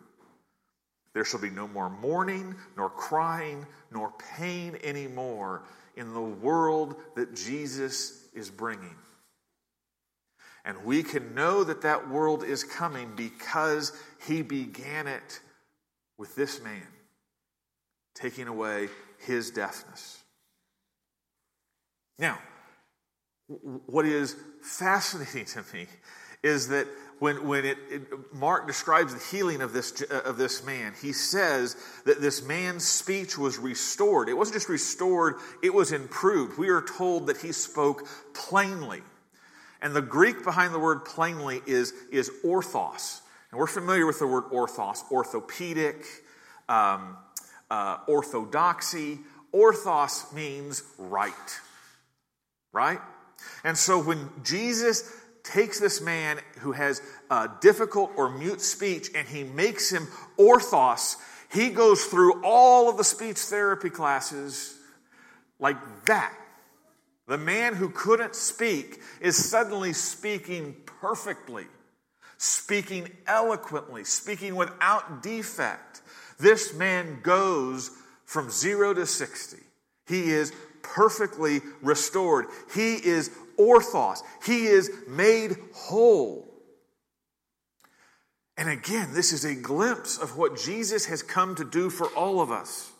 There 1.13 1.25
shall 1.25 1.41
be 1.41 1.49
no 1.49 1.67
more 1.67 1.89
mourning, 1.89 2.55
nor 2.77 2.89
crying, 2.89 3.65
nor 3.91 4.13
pain 4.37 4.77
anymore 4.83 5.63
in 5.95 6.13
the 6.13 6.21
world 6.21 6.95
that 7.15 7.35
Jesus 7.35 8.27
is 8.33 8.49
bringing. 8.49 8.95
And 10.63 10.85
we 10.85 11.03
can 11.03 11.33
know 11.33 11.63
that 11.63 11.81
that 11.81 12.09
world 12.09 12.43
is 12.43 12.63
coming 12.63 13.11
because 13.15 13.91
he 14.27 14.41
began 14.41 15.07
it 15.07 15.39
with 16.17 16.35
this 16.35 16.61
man, 16.61 16.87
taking 18.15 18.47
away 18.47 18.89
his 19.17 19.51
deafness. 19.51 20.21
Now, 22.19 22.37
what 23.87 24.05
is 24.05 24.35
fascinating 24.61 25.45
to 25.45 25.63
me 25.73 25.87
is 26.43 26.67
that 26.69 26.87
when, 27.21 27.47
when 27.47 27.65
it, 27.65 27.77
it, 27.91 28.33
Mark 28.33 28.65
describes 28.65 29.13
the 29.13 29.37
healing 29.37 29.61
of 29.61 29.73
this, 29.73 30.01
uh, 30.09 30.21
of 30.25 30.37
this 30.37 30.65
man, 30.65 30.93
he 30.99 31.13
says 31.13 31.75
that 32.05 32.19
this 32.19 32.43
man's 32.43 32.83
speech 32.83 33.37
was 33.37 33.59
restored. 33.59 34.27
It 34.27 34.33
wasn't 34.33 34.55
just 34.55 34.69
restored, 34.69 35.35
it 35.61 35.71
was 35.71 35.91
improved. 35.91 36.57
We 36.57 36.69
are 36.69 36.81
told 36.81 37.27
that 37.27 37.37
he 37.37 37.51
spoke 37.51 38.07
plainly. 38.33 39.03
And 39.83 39.95
the 39.95 40.01
Greek 40.01 40.43
behind 40.43 40.73
the 40.73 40.79
word 40.79 41.05
plainly 41.05 41.61
is, 41.67 41.93
is 42.11 42.31
orthos. 42.43 43.21
And 43.51 43.59
we're 43.59 43.67
familiar 43.67 44.07
with 44.07 44.17
the 44.17 44.25
word 44.25 44.45
orthos, 44.45 45.03
orthopedic, 45.11 46.03
um, 46.67 47.17
uh, 47.69 47.97
orthodoxy. 48.07 49.19
Orthos 49.53 50.33
means 50.33 50.81
right. 50.97 51.59
Right? 52.73 52.99
And 53.63 53.77
so 53.77 54.01
when 54.01 54.27
Jesus 54.43 55.20
takes 55.43 55.79
this 55.79 56.01
man 56.01 56.39
who 56.59 56.71
has 56.71 57.01
difficult 57.61 58.11
or 58.15 58.29
mute 58.29 58.61
speech 58.61 59.09
and 59.15 59.27
he 59.27 59.43
makes 59.43 59.91
him 59.91 60.07
orthos. 60.37 61.15
He 61.51 61.69
goes 61.69 62.05
through 62.05 62.41
all 62.43 62.89
of 62.89 62.97
the 62.97 63.03
speech 63.03 63.37
therapy 63.37 63.89
classes 63.89 64.77
like 65.59 65.77
that. 66.05 66.33
The 67.27 67.37
man 67.37 67.75
who 67.75 67.89
couldn't 67.89 68.35
speak 68.35 69.01
is 69.19 69.35
suddenly 69.49 69.93
speaking 69.93 70.75
perfectly, 70.85 71.65
speaking 72.37 73.09
eloquently, 73.27 74.03
speaking 74.03 74.55
without 74.55 75.23
defect. 75.23 76.01
This 76.39 76.73
man 76.73 77.19
goes 77.21 77.91
from 78.25 78.49
zero 78.49 78.93
to 78.93 79.05
60. 79.05 79.57
He 80.07 80.31
is 80.31 80.51
perfectly 80.81 81.61
restored. 81.81 82.47
He 82.73 82.95
is 82.95 83.29
orthos. 83.61 84.21
He 84.45 84.65
is 84.65 84.91
made 85.07 85.55
whole. 85.73 86.51
And 88.57 88.69
again, 88.69 89.13
this 89.13 89.31
is 89.33 89.45
a 89.45 89.55
glimpse 89.55 90.17
of 90.17 90.37
what 90.37 90.57
Jesus 90.57 91.05
has 91.05 91.23
come 91.23 91.55
to 91.55 91.65
do 91.65 91.89
for 91.89 92.07
all 92.07 92.41
of 92.41 92.51
us. 92.51 92.91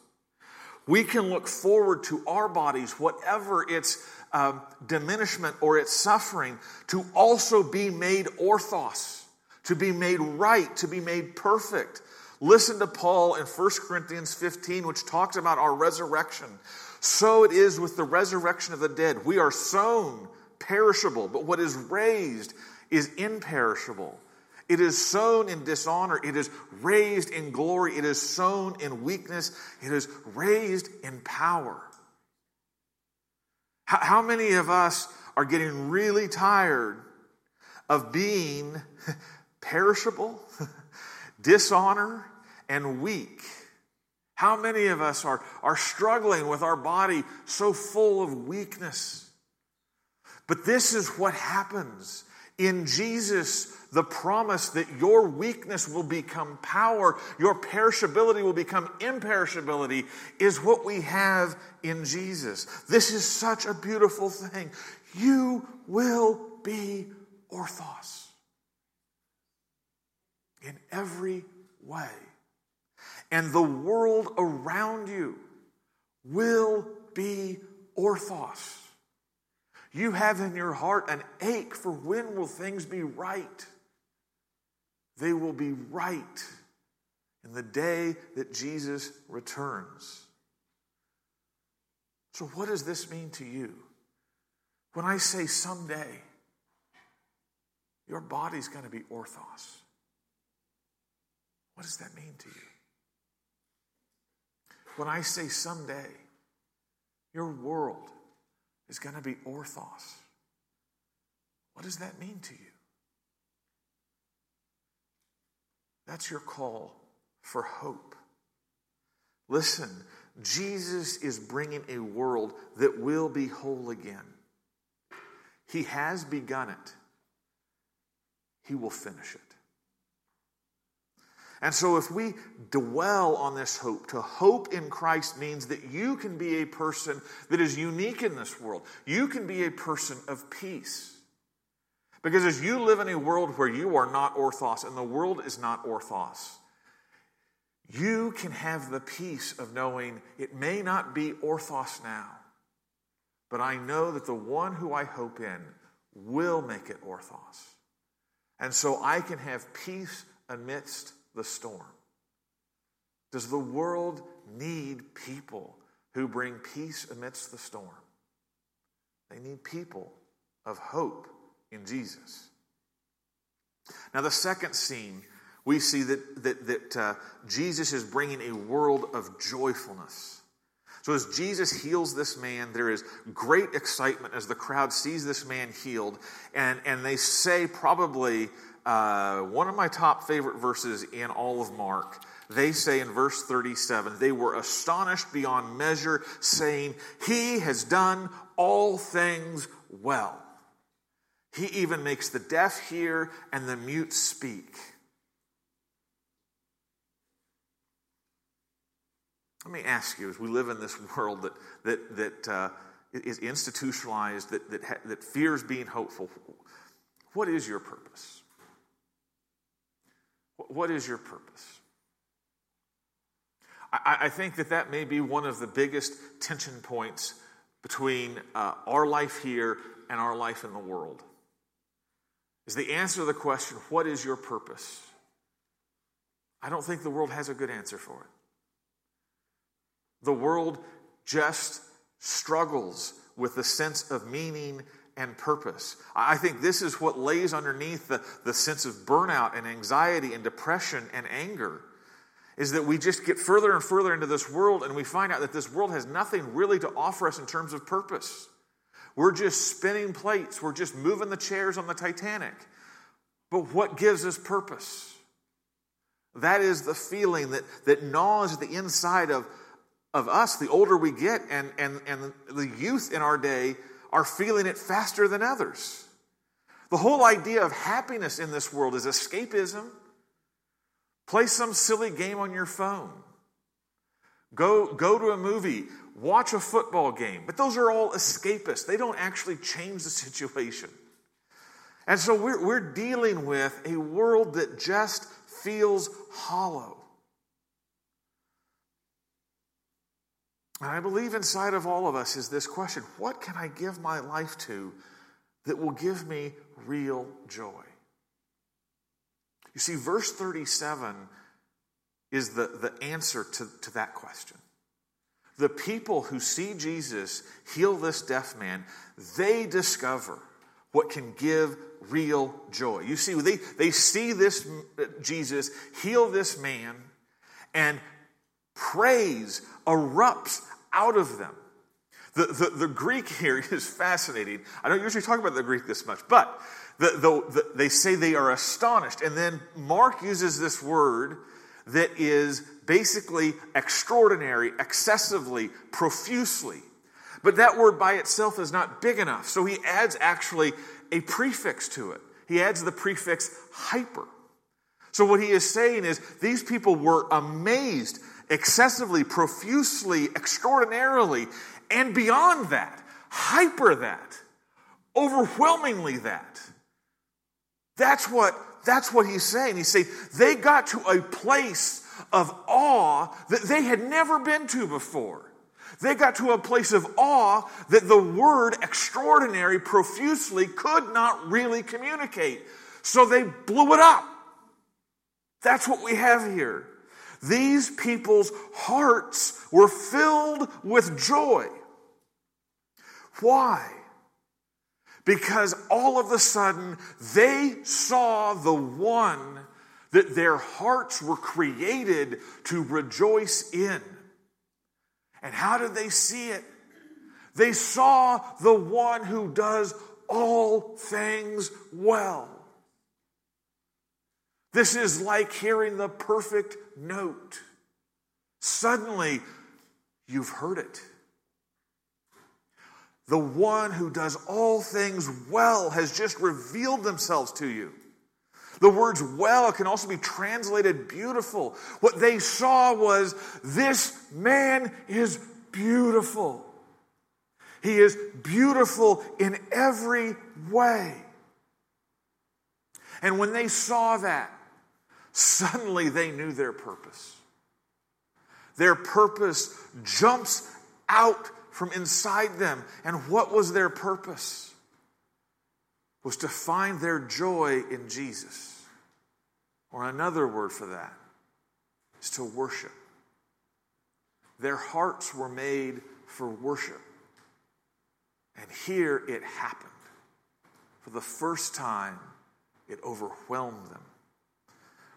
We 0.87 1.03
can 1.03 1.29
look 1.29 1.47
forward 1.47 2.03
to 2.05 2.23
our 2.25 2.49
bodies, 2.49 2.93
whatever 2.93 3.69
its 3.69 4.03
um, 4.33 4.61
diminishment 4.87 5.55
or 5.61 5.77
its 5.77 5.95
suffering, 5.95 6.57
to 6.87 7.05
also 7.13 7.61
be 7.61 7.89
made 7.89 8.25
orthos, 8.41 9.23
to 9.65 9.75
be 9.75 9.91
made 9.91 10.19
right, 10.19 10.75
to 10.77 10.87
be 10.87 10.99
made 10.99 11.35
perfect. 11.35 12.01
Listen 12.39 12.79
to 12.79 12.87
Paul 12.87 13.35
in 13.35 13.45
1 13.45 13.69
Corinthians 13.87 14.33
15, 14.33 14.87
which 14.87 15.05
talks 15.05 15.35
about 15.35 15.59
our 15.59 15.75
resurrection. 15.75 16.47
So 16.99 17.43
it 17.43 17.51
is 17.51 17.79
with 17.79 17.97
the 17.97 18.03
resurrection 18.03 18.73
of 18.73 18.79
the 18.79 18.89
dead. 18.89 19.25
We 19.25 19.37
are 19.37 19.51
sown 19.51 20.27
perishable, 20.71 21.27
but 21.27 21.43
what 21.43 21.59
is 21.59 21.75
raised 21.75 22.53
is 22.89 23.13
imperishable. 23.15 24.17
It 24.69 24.79
is 24.79 24.97
sown 24.97 25.49
in 25.49 25.65
dishonor. 25.65 26.17
It 26.23 26.37
is 26.37 26.49
raised 26.81 27.29
in 27.29 27.51
glory. 27.51 27.97
It 27.97 28.05
is 28.05 28.21
sown 28.21 28.77
in 28.79 29.03
weakness. 29.03 29.51
It 29.81 29.91
is 29.91 30.07
raised 30.33 30.87
in 31.03 31.19
power. 31.25 31.81
How 33.83 34.21
many 34.21 34.53
of 34.53 34.69
us 34.69 35.09
are 35.35 35.43
getting 35.43 35.89
really 35.89 36.29
tired 36.29 37.01
of 37.89 38.13
being 38.13 38.81
perishable, 39.61 40.41
dishonor, 41.41 42.25
and 42.69 43.01
weak? 43.01 43.41
How 44.35 44.55
many 44.55 44.85
of 44.87 45.01
us 45.01 45.25
are, 45.25 45.43
are 45.63 45.75
struggling 45.75 46.47
with 46.47 46.61
our 46.61 46.77
body 46.77 47.23
so 47.43 47.73
full 47.73 48.23
of 48.23 48.47
weakness? 48.47 49.30
But 50.51 50.65
this 50.65 50.93
is 50.93 51.07
what 51.17 51.33
happens 51.33 52.25
in 52.57 52.85
Jesus 52.85 53.73
the 53.93 54.03
promise 54.03 54.67
that 54.71 54.85
your 54.99 55.29
weakness 55.29 55.87
will 55.87 56.03
become 56.03 56.59
power, 56.61 57.17
your 57.39 57.55
perishability 57.55 58.43
will 58.43 58.51
become 58.51 58.87
imperishability, 58.99 60.07
is 60.39 60.61
what 60.61 60.83
we 60.83 60.99
have 61.03 61.55
in 61.83 62.03
Jesus. 62.03 62.65
This 62.89 63.13
is 63.13 63.25
such 63.25 63.65
a 63.65 63.73
beautiful 63.73 64.29
thing. 64.29 64.71
You 65.13 65.65
will 65.87 66.41
be 66.65 67.07
orthos 67.49 68.27
in 70.61 70.77
every 70.91 71.45
way. 71.81 72.09
And 73.31 73.53
the 73.53 73.61
world 73.61 74.33
around 74.37 75.07
you 75.07 75.39
will 76.25 76.85
be 77.13 77.59
orthos. 77.97 78.80
You 79.93 80.11
have 80.11 80.39
in 80.39 80.55
your 80.55 80.73
heart 80.73 81.09
an 81.09 81.23
ache 81.41 81.75
for 81.75 81.91
when 81.91 82.35
will 82.35 82.47
things 82.47 82.85
be 82.85 83.03
right? 83.03 83.65
They 85.17 85.33
will 85.33 85.53
be 85.53 85.73
right 85.73 86.45
in 87.43 87.51
the 87.51 87.63
day 87.63 88.15
that 88.35 88.53
Jesus 88.53 89.11
returns. 89.27 90.25
So, 92.33 92.45
what 92.45 92.69
does 92.69 92.83
this 92.83 93.11
mean 93.11 93.29
to 93.31 93.45
you? 93.45 93.73
When 94.93 95.05
I 95.05 95.17
say 95.17 95.45
someday, 95.45 96.21
your 98.07 98.21
body's 98.21 98.67
going 98.67 98.85
to 98.85 98.89
be 98.89 99.01
orthos. 99.11 99.81
What 101.75 101.83
does 101.83 101.97
that 101.97 102.15
mean 102.15 102.33
to 102.39 102.47
you? 102.49 102.67
When 104.97 105.07
I 105.07 105.21
say 105.21 105.47
someday, 105.47 106.07
your 107.33 107.51
world 107.51 108.09
is 108.91 108.99
going 108.99 109.15
to 109.15 109.21
be 109.21 109.35
orthos. 109.47 110.17
What 111.73 111.83
does 111.83 111.97
that 111.97 112.19
mean 112.19 112.39
to 112.43 112.53
you? 112.53 112.71
That's 116.05 116.29
your 116.29 116.41
call 116.41 116.93
for 117.41 117.61
hope. 117.61 118.15
Listen, 119.47 119.89
Jesus 120.43 121.17
is 121.17 121.39
bringing 121.39 121.83
a 121.87 121.99
world 121.99 122.53
that 122.77 122.99
will 122.99 123.29
be 123.29 123.47
whole 123.47 123.91
again. 123.91 124.25
He 125.71 125.83
has 125.83 126.25
begun 126.25 126.69
it, 126.69 126.93
He 128.67 128.75
will 128.75 128.89
finish 128.89 129.35
it. 129.35 129.50
And 131.61 131.73
so, 131.75 131.97
if 131.97 132.09
we 132.09 132.33
dwell 132.71 133.35
on 133.35 133.55
this 133.55 133.77
hope, 133.77 134.07
to 134.07 134.21
hope 134.21 134.73
in 134.73 134.89
Christ 134.89 135.37
means 135.39 135.67
that 135.67 135.91
you 135.91 136.15
can 136.15 136.37
be 136.37 136.61
a 136.61 136.65
person 136.65 137.21
that 137.49 137.61
is 137.61 137.77
unique 137.77 138.23
in 138.23 138.35
this 138.35 138.59
world. 138.59 138.81
You 139.05 139.27
can 139.27 139.45
be 139.45 139.65
a 139.65 139.71
person 139.71 140.17
of 140.27 140.49
peace. 140.49 141.15
Because 142.23 142.45
as 142.45 142.61
you 142.61 142.83
live 142.83 142.99
in 142.99 143.09
a 143.09 143.17
world 143.17 143.57
where 143.57 143.67
you 143.67 143.95
are 143.95 144.11
not 144.11 144.35
orthos 144.35 144.85
and 144.85 144.97
the 144.97 145.03
world 145.03 145.41
is 145.45 145.59
not 145.59 145.85
orthos, 145.85 146.49
you 147.87 148.31
can 148.37 148.51
have 148.51 148.89
the 148.89 148.99
peace 148.99 149.57
of 149.59 149.73
knowing 149.73 150.21
it 150.37 150.55
may 150.55 150.81
not 150.81 151.13
be 151.13 151.31
orthos 151.31 152.03
now, 152.03 152.29
but 153.49 153.59
I 153.59 153.77
know 153.77 154.11
that 154.11 154.25
the 154.25 154.33
one 154.33 154.73
who 154.73 154.93
I 154.93 155.03
hope 155.03 155.39
in 155.39 155.61
will 156.15 156.61
make 156.61 156.89
it 156.89 157.03
orthos. 157.05 157.75
And 158.59 158.73
so 158.73 159.03
I 159.03 159.21
can 159.21 159.39
have 159.39 159.73
peace 159.73 160.25
amidst 160.47 161.13
the 161.35 161.43
storm. 161.43 161.85
Does 163.31 163.49
the 163.49 163.59
world 163.59 164.21
need 164.57 165.15
people 165.15 165.75
who 166.13 166.27
bring 166.27 166.55
peace 166.55 167.09
amidst 167.09 167.51
the 167.51 167.57
storm? 167.57 167.87
They 169.29 169.39
need 169.39 169.63
people 169.63 170.11
of 170.65 170.77
hope 170.77 171.27
in 171.71 171.85
Jesus. 171.85 172.49
Now, 174.13 174.21
the 174.21 174.31
second 174.31 174.73
scene, 174.73 175.23
we 175.63 175.79
see 175.79 176.03
that, 176.03 176.43
that, 176.43 176.67
that 176.67 176.97
uh, 176.97 177.13
Jesus 177.47 177.93
is 177.93 178.03
bringing 178.03 178.41
a 178.41 178.55
world 178.55 179.05
of 179.13 179.39
joyfulness. 179.39 180.41
So, 181.03 181.13
as 181.13 181.25
Jesus 181.35 181.71
heals 181.81 182.15
this 182.15 182.37
man, 182.37 182.73
there 182.73 182.89
is 182.89 183.03
great 183.33 183.73
excitement 183.73 184.35
as 184.35 184.47
the 184.47 184.55
crowd 184.55 184.93
sees 184.93 185.25
this 185.25 185.45
man 185.45 185.69
healed. 185.83 186.19
And, 186.53 186.79
and 186.85 187.03
they 187.03 187.15
say, 187.15 187.65
probably 187.65 188.49
uh, 188.85 189.41
one 189.41 189.67
of 189.67 189.75
my 189.75 189.87
top 189.87 190.23
favorite 190.23 190.57
verses 190.57 191.03
in 191.03 191.29
all 191.29 191.61
of 191.61 191.71
Mark. 191.73 192.23
They 192.49 192.71
say 192.71 192.99
in 192.99 193.11
verse 193.11 193.43
37 193.43 194.17
they 194.19 194.31
were 194.31 194.55
astonished 194.55 195.31
beyond 195.31 195.77
measure, 195.77 196.23
saying, 196.39 196.95
He 197.25 197.59
has 197.59 197.83
done 197.83 198.29
all 198.57 198.97
things 198.97 199.67
well. 199.89 200.41
He 201.55 201.65
even 201.81 202.03
makes 202.03 202.29
the 202.29 202.39
deaf 202.39 202.89
hear 202.89 203.29
and 203.51 203.67
the 203.67 203.75
mute 203.75 204.13
speak. 204.13 204.75
Let 209.65 209.73
me 209.73 209.81
ask 209.83 210.17
you, 210.17 210.29
as 210.29 210.39
we 210.39 210.47
live 210.47 210.69
in 210.69 210.79
this 210.79 210.97
world 211.17 211.43
that, 211.43 211.53
that, 211.83 212.15
that 212.17 212.47
uh, 212.47 212.69
is 213.13 213.39
institutionalized, 213.39 214.49
that, 214.51 214.71
that, 214.71 215.01
that 215.05 215.23
fears 215.23 215.63
being 215.63 215.85
hopeful, 215.85 216.29
what 217.33 217.47
is 217.47 217.67
your 217.67 217.79
purpose? 217.79 218.40
What 220.69 220.91
is 220.91 221.07
your 221.07 221.17
purpose? 221.17 221.79
I, 223.91 224.17
I 224.21 224.29
think 224.29 224.55
that 224.55 224.69
that 224.69 224.91
may 224.91 225.03
be 225.03 225.21
one 225.21 225.45
of 225.45 225.59
the 225.59 225.67
biggest 225.67 226.13
tension 226.39 226.75
points 226.81 227.35
between 227.81 228.39
uh, 228.55 228.73
our 228.87 229.05
life 229.05 229.41
here 229.41 229.77
and 230.09 230.19
our 230.19 230.35
life 230.35 230.63
in 230.63 230.73
the 230.73 230.79
world 230.79 231.23
is 232.67 232.75
the 232.75 232.93
answer 232.93 233.21
to 233.21 233.25
the 233.25 233.33
question, 233.33 233.77
What 233.89 234.07
is 234.07 234.23
your 234.23 234.35
purpose? 234.35 235.01
I 236.61 236.69
don't 236.69 236.83
think 236.83 237.03
the 237.03 237.09
world 237.09 237.31
has 237.31 237.49
a 237.49 237.53
good 237.53 237.69
answer 237.69 237.97
for 237.97 238.21
it. 238.21 238.29
The 240.23 240.33
world 240.33 240.77
just 241.25 241.81
struggles 242.19 243.13
with 243.35 243.55
the 243.55 243.63
sense 243.63 244.11
of 244.11 244.27
meaning 244.27 244.83
and 245.17 245.37
purpose. 245.37 245.97
I 246.15 246.37
think 246.37 246.61
this 246.61 246.81
is 246.81 246.99
what 246.99 247.19
lays 247.19 247.53
underneath 247.53 248.07
the, 248.07 248.21
the 248.45 248.53
sense 248.53 248.85
of 248.85 248.93
burnout 249.05 249.57
and 249.57 249.67
anxiety 249.67 250.33
and 250.33 250.43
depression 250.43 251.07
and 251.13 251.25
anger. 251.29 251.81
Is 252.57 252.73
that 252.73 252.85
we 252.85 252.97
just 252.97 253.25
get 253.25 253.39
further 253.39 253.73
and 253.73 253.83
further 253.83 254.13
into 254.13 254.25
this 254.25 254.51
world 254.51 254.83
and 254.83 254.95
we 254.95 255.03
find 255.03 255.31
out 255.31 255.41
that 255.41 255.53
this 255.53 255.71
world 255.71 255.91
has 255.91 256.05
nothing 256.05 256.53
really 256.53 256.79
to 256.79 256.89
offer 256.95 257.27
us 257.27 257.39
in 257.39 257.45
terms 257.45 257.73
of 257.73 257.85
purpose. 257.85 258.47
We're 259.15 259.31
just 259.31 259.77
spinning 259.77 260.13
plates, 260.13 260.61
we're 260.61 260.73
just 260.73 260.95
moving 260.95 261.29
the 261.29 261.37
chairs 261.37 261.77
on 261.77 261.87
the 261.87 261.93
Titanic. 261.93 262.53
But 263.49 263.73
what 263.73 263.97
gives 263.97 264.25
us 264.25 264.37
purpose? 264.37 265.13
That 266.35 266.61
is 266.61 266.83
the 266.83 266.95
feeling 266.95 267.51
that, 267.51 267.63
that 267.85 268.03
gnaws 268.03 268.53
at 268.53 268.59
the 268.61 268.73
inside 268.73 269.31
of, 269.31 269.45
of 270.13 270.29
us 270.29 270.57
the 270.57 270.69
older 270.69 270.95
we 270.95 271.11
get, 271.11 271.41
and, 271.49 271.69
and, 271.77 271.99
and 272.07 272.33
the 272.49 272.67
youth 272.67 273.11
in 273.13 273.21
our 273.21 273.37
day 273.37 273.75
are 274.11 274.25
feeling 274.25 274.65
it 274.65 274.77
faster 274.77 275.27
than 275.27 275.41
others. 275.41 276.05
The 276.89 276.97
whole 276.97 277.23
idea 277.23 277.63
of 277.63 277.71
happiness 277.71 278.39
in 278.39 278.51
this 278.51 278.73
world 278.73 278.95
is 278.95 279.05
escapism. 279.05 279.87
Play 281.27 281.47
some 281.47 281.73
silly 281.73 282.11
game 282.11 282.39
on 282.39 282.51
your 282.51 282.65
phone. 282.65 283.11
Go, 284.53 284.93
go 284.93 285.17
to 285.17 285.29
a 285.29 285.37
movie 285.37 285.85
watch 286.21 286.53
a 286.53 286.59
football 286.59 287.11
game. 287.11 287.43
But 287.45 287.57
those 287.57 287.77
are 287.77 287.91
all 287.91 288.11
escapists, 288.11 288.85
they 288.85 288.97
don't 288.97 289.17
actually 289.17 289.57
change 289.57 290.03
the 290.03 290.09
situation. 290.09 290.89
And 292.07 292.19
so 292.19 292.35
we're, 292.35 292.63
we're 292.65 292.93
dealing 292.93 293.45
with 293.45 293.79
a 293.85 293.95
world 293.95 294.55
that 294.55 294.79
just 294.79 295.25
feels 295.25 296.09
hollow. 296.31 296.97
And 300.81 300.89
I 300.89 300.99
believe 300.99 301.35
inside 301.35 301.75
of 301.75 301.85
all 301.85 302.07
of 302.07 302.15
us 302.15 302.35
is 302.35 302.49
this 302.49 302.67
question 302.67 303.03
what 303.17 303.39
can 303.39 303.55
I 303.55 303.67
give 303.67 304.01
my 304.01 304.19
life 304.19 304.57
to 304.59 304.91
that 305.65 305.77
will 305.77 305.91
give 305.91 306.27
me 306.27 306.53
real 306.85 307.27
joy? 307.47 307.83
You 309.73 309.79
see, 309.79 309.95
verse 309.95 310.31
37 310.31 311.15
is 312.31 312.49
the, 312.49 312.67
the 312.67 313.05
answer 313.05 313.43
to, 313.43 313.67
to 313.81 313.93
that 313.93 314.15
question. 314.15 314.57
The 315.57 315.69
people 315.69 316.23
who 316.23 316.39
see 316.39 316.73
Jesus 316.73 317.43
heal 317.75 317.95
this 317.95 318.23
deaf 318.23 318.57
man, 318.57 318.83
they 319.37 319.67
discover 319.67 320.39
what 320.91 321.11
can 321.11 321.33
give 321.37 321.77
real 322.09 322.55
joy. 322.71 323.01
You 323.01 323.15
see, 323.15 323.33
they, 323.35 323.57
they 323.77 323.91
see 323.91 324.33
this 324.33 324.67
Jesus 325.21 325.69
heal 326.01 326.31
this 326.31 326.59
man, 326.59 326.95
and 327.73 327.99
praise 328.73 329.61
erupts 329.85 330.61
out 330.93 331.17
of 331.17 331.37
them. 331.37 331.55
The, 332.33 332.45
the, 332.45 332.69
the, 332.69 332.87
Greek 332.87 333.27
here 333.27 333.57
is 333.71 333.85
fascinating. 333.85 334.61
I 334.83 334.89
don't 334.89 335.01
usually 335.01 335.21
talk 335.21 335.39
about 335.39 335.55
the 335.55 335.63
Greek 335.63 335.85
this 335.85 336.05
much, 336.05 336.19
but 336.29 336.59
the, 336.97 337.07
the, 337.17 337.71
they 337.75 337.89
say 337.89 338.15
they 338.15 338.35
are 338.35 338.51
astonished. 338.51 339.21
And 339.21 339.35
then 339.35 339.59
Mark 339.75 340.21
uses 340.21 340.59
this 340.59 340.81
word 340.81 341.37
that 341.87 342.11
is 342.17 342.61
basically 342.85 343.53
extraordinary, 343.75 344.71
excessively, 344.79 345.69
profusely. 345.91 346.79
But 347.43 347.55
that 347.55 347.77
word 347.77 347.97
by 347.97 348.13
itself 348.13 348.59
is 348.59 348.71
not 348.71 349.01
big 349.01 349.19
enough. 349.19 349.47
So 349.47 349.65
he 349.65 349.77
adds 349.85 350.15
actually 350.19 350.73
a 351.11 351.21
prefix 351.21 351.89
to 351.89 352.11
it. 352.11 352.21
He 352.47 352.61
adds 352.61 352.83
the 352.83 352.91
prefix 352.91 353.49
hyper. 353.73 354.27
So 355.11 355.25
what 355.25 355.41
he 355.41 355.49
is 355.49 355.69
saying 355.69 356.05
is 356.05 356.19
these 356.41 356.63
people 356.63 356.95
were 356.95 357.27
amazed 357.29 358.19
excessively, 358.51 359.23
profusely, 359.23 360.25
extraordinarily, 360.35 361.47
and 361.89 362.13
beyond 362.13 362.69
that, 362.69 363.01
hyper 363.29 363.95
that, 363.95 364.39
overwhelmingly 365.15 366.17
that. 366.17 366.61
That's 367.97 368.29
what, 368.29 368.53
that's 368.85 369.13
what 369.13 369.25
he's 369.25 369.43
saying. 369.43 369.77
He's 369.77 369.87
saying 369.87 370.05
they 370.37 370.55
got 370.55 370.87
to 370.87 370.99
a 371.01 371.21
place 371.21 372.05
of 372.31 372.53
awe 372.67 373.33
that 373.49 373.63
they 373.63 373.83
had 373.83 374.03
never 374.03 374.39
been 374.39 374.67
to 374.67 374.85
before. 374.85 375.51
They 376.01 376.15
got 376.15 376.35
to 376.37 376.51
a 376.51 376.57
place 376.57 376.93
of 376.93 377.05
awe 377.17 377.69
that 377.89 378.07
the 378.07 378.21
word 378.21 378.75
extraordinary 378.81 379.79
profusely 379.79 380.67
could 380.67 381.13
not 381.13 381.49
really 381.49 381.83
communicate. 381.83 382.61
So 383.01 383.25
they 383.25 383.43
blew 383.43 383.93
it 383.93 383.99
up. 383.99 384.25
That's 385.61 385.87
what 385.87 386.03
we 386.03 386.15
have 386.15 386.53
here. 386.53 386.87
These 387.41 387.89
people's 387.91 388.51
hearts 388.73 389.59
were 389.71 389.87
filled 389.87 390.69
with 390.83 391.19
joy. 391.19 391.67
Why? 393.39 393.91
Because 395.25 395.73
all 395.89 396.19
of 396.19 396.31
a 396.31 396.39
sudden 396.39 396.97
they 397.33 397.77
saw 397.83 398.53
the 398.53 398.73
one 398.73 399.59
that 400.11 400.35
their 400.35 400.57
hearts 400.57 401.21
were 401.21 401.37
created 401.37 402.39
to 402.65 402.83
rejoice 402.83 403.71
in. 403.71 404.01
And 405.41 405.53
how 405.53 405.77
did 405.77 405.95
they 405.95 406.09
see 406.09 406.49
it? 406.49 406.63
They 407.55 407.73
saw 407.73 408.39
the 408.61 408.73
one 408.73 409.23
who 409.25 409.51
does 409.51 409.93
all 410.27 410.95
things 410.97 411.71
well. 411.93 412.60
This 414.73 414.95
is 414.95 415.21
like 415.21 415.51
hearing 415.51 415.97
the 415.97 416.07
perfect 416.07 416.77
note. 416.97 417.59
Suddenly, 418.61 419.41
you've 420.27 420.49
heard 420.49 420.77
it. 420.77 421.01
The 423.27 423.37
one 423.37 423.91
who 423.91 424.09
does 424.09 424.37
all 424.47 424.81
things 424.81 425.29
well 425.49 425.89
has 425.89 426.17
just 426.17 426.39
revealed 426.39 427.03
themselves 427.03 427.51
to 427.53 427.67
you. 427.67 427.91
The 428.79 428.89
words 428.89 429.21
well 429.21 429.71
can 429.71 429.87
also 429.87 430.07
be 430.07 430.17
translated 430.17 431.07
beautiful. 431.07 431.75
What 431.99 432.19
they 432.19 432.39
saw 432.39 432.93
was 432.93 433.35
this 433.63 434.17
man 434.31 434.91
is 435.07 435.39
beautiful. 435.71 436.65
He 437.83 437.97
is 437.97 438.17
beautiful 438.43 439.23
in 439.39 439.57
every 439.71 440.35
way. 440.69 441.15
And 443.21 443.37
when 443.37 443.53
they 443.53 443.67
saw 443.67 444.17
that, 444.17 444.51
suddenly 445.31 446.09
they 446.09 446.31
knew 446.31 446.51
their 446.51 446.73
purpose. 446.73 447.35
Their 448.77 448.95
purpose 448.95 449.77
jumps 450.03 450.69
out 451.09 451.49
from 451.71 451.91
inside 451.93 452.57
them. 452.57 452.83
And 453.03 453.29
what 453.29 453.51
was 453.53 453.73
their 453.73 453.89
purpose? 453.89 454.73
Was 456.23 456.37
to 456.37 456.47
find 456.47 456.99
their 456.99 457.19
joy 457.19 457.81
in 457.89 458.09
Jesus. 458.09 458.83
Or 459.91 460.07
another 460.07 460.47
word 460.47 460.71
for 460.71 460.87
that 460.87 461.13
is 462.21 462.29
to 462.31 462.43
worship. 462.43 462.91
Their 464.59 464.77
hearts 464.77 465.33
were 465.33 465.49
made 465.49 466.01
for 466.27 466.47
worship. 466.47 467.01
And 468.55 468.67
here 468.85 469.23
it 469.27 469.43
happened. 469.43 469.89
For 471.01 471.09
the 471.09 471.21
first 471.21 471.73
time, 471.73 472.19
it 472.87 472.99
overwhelmed 473.03 473.87
them. 473.87 474.03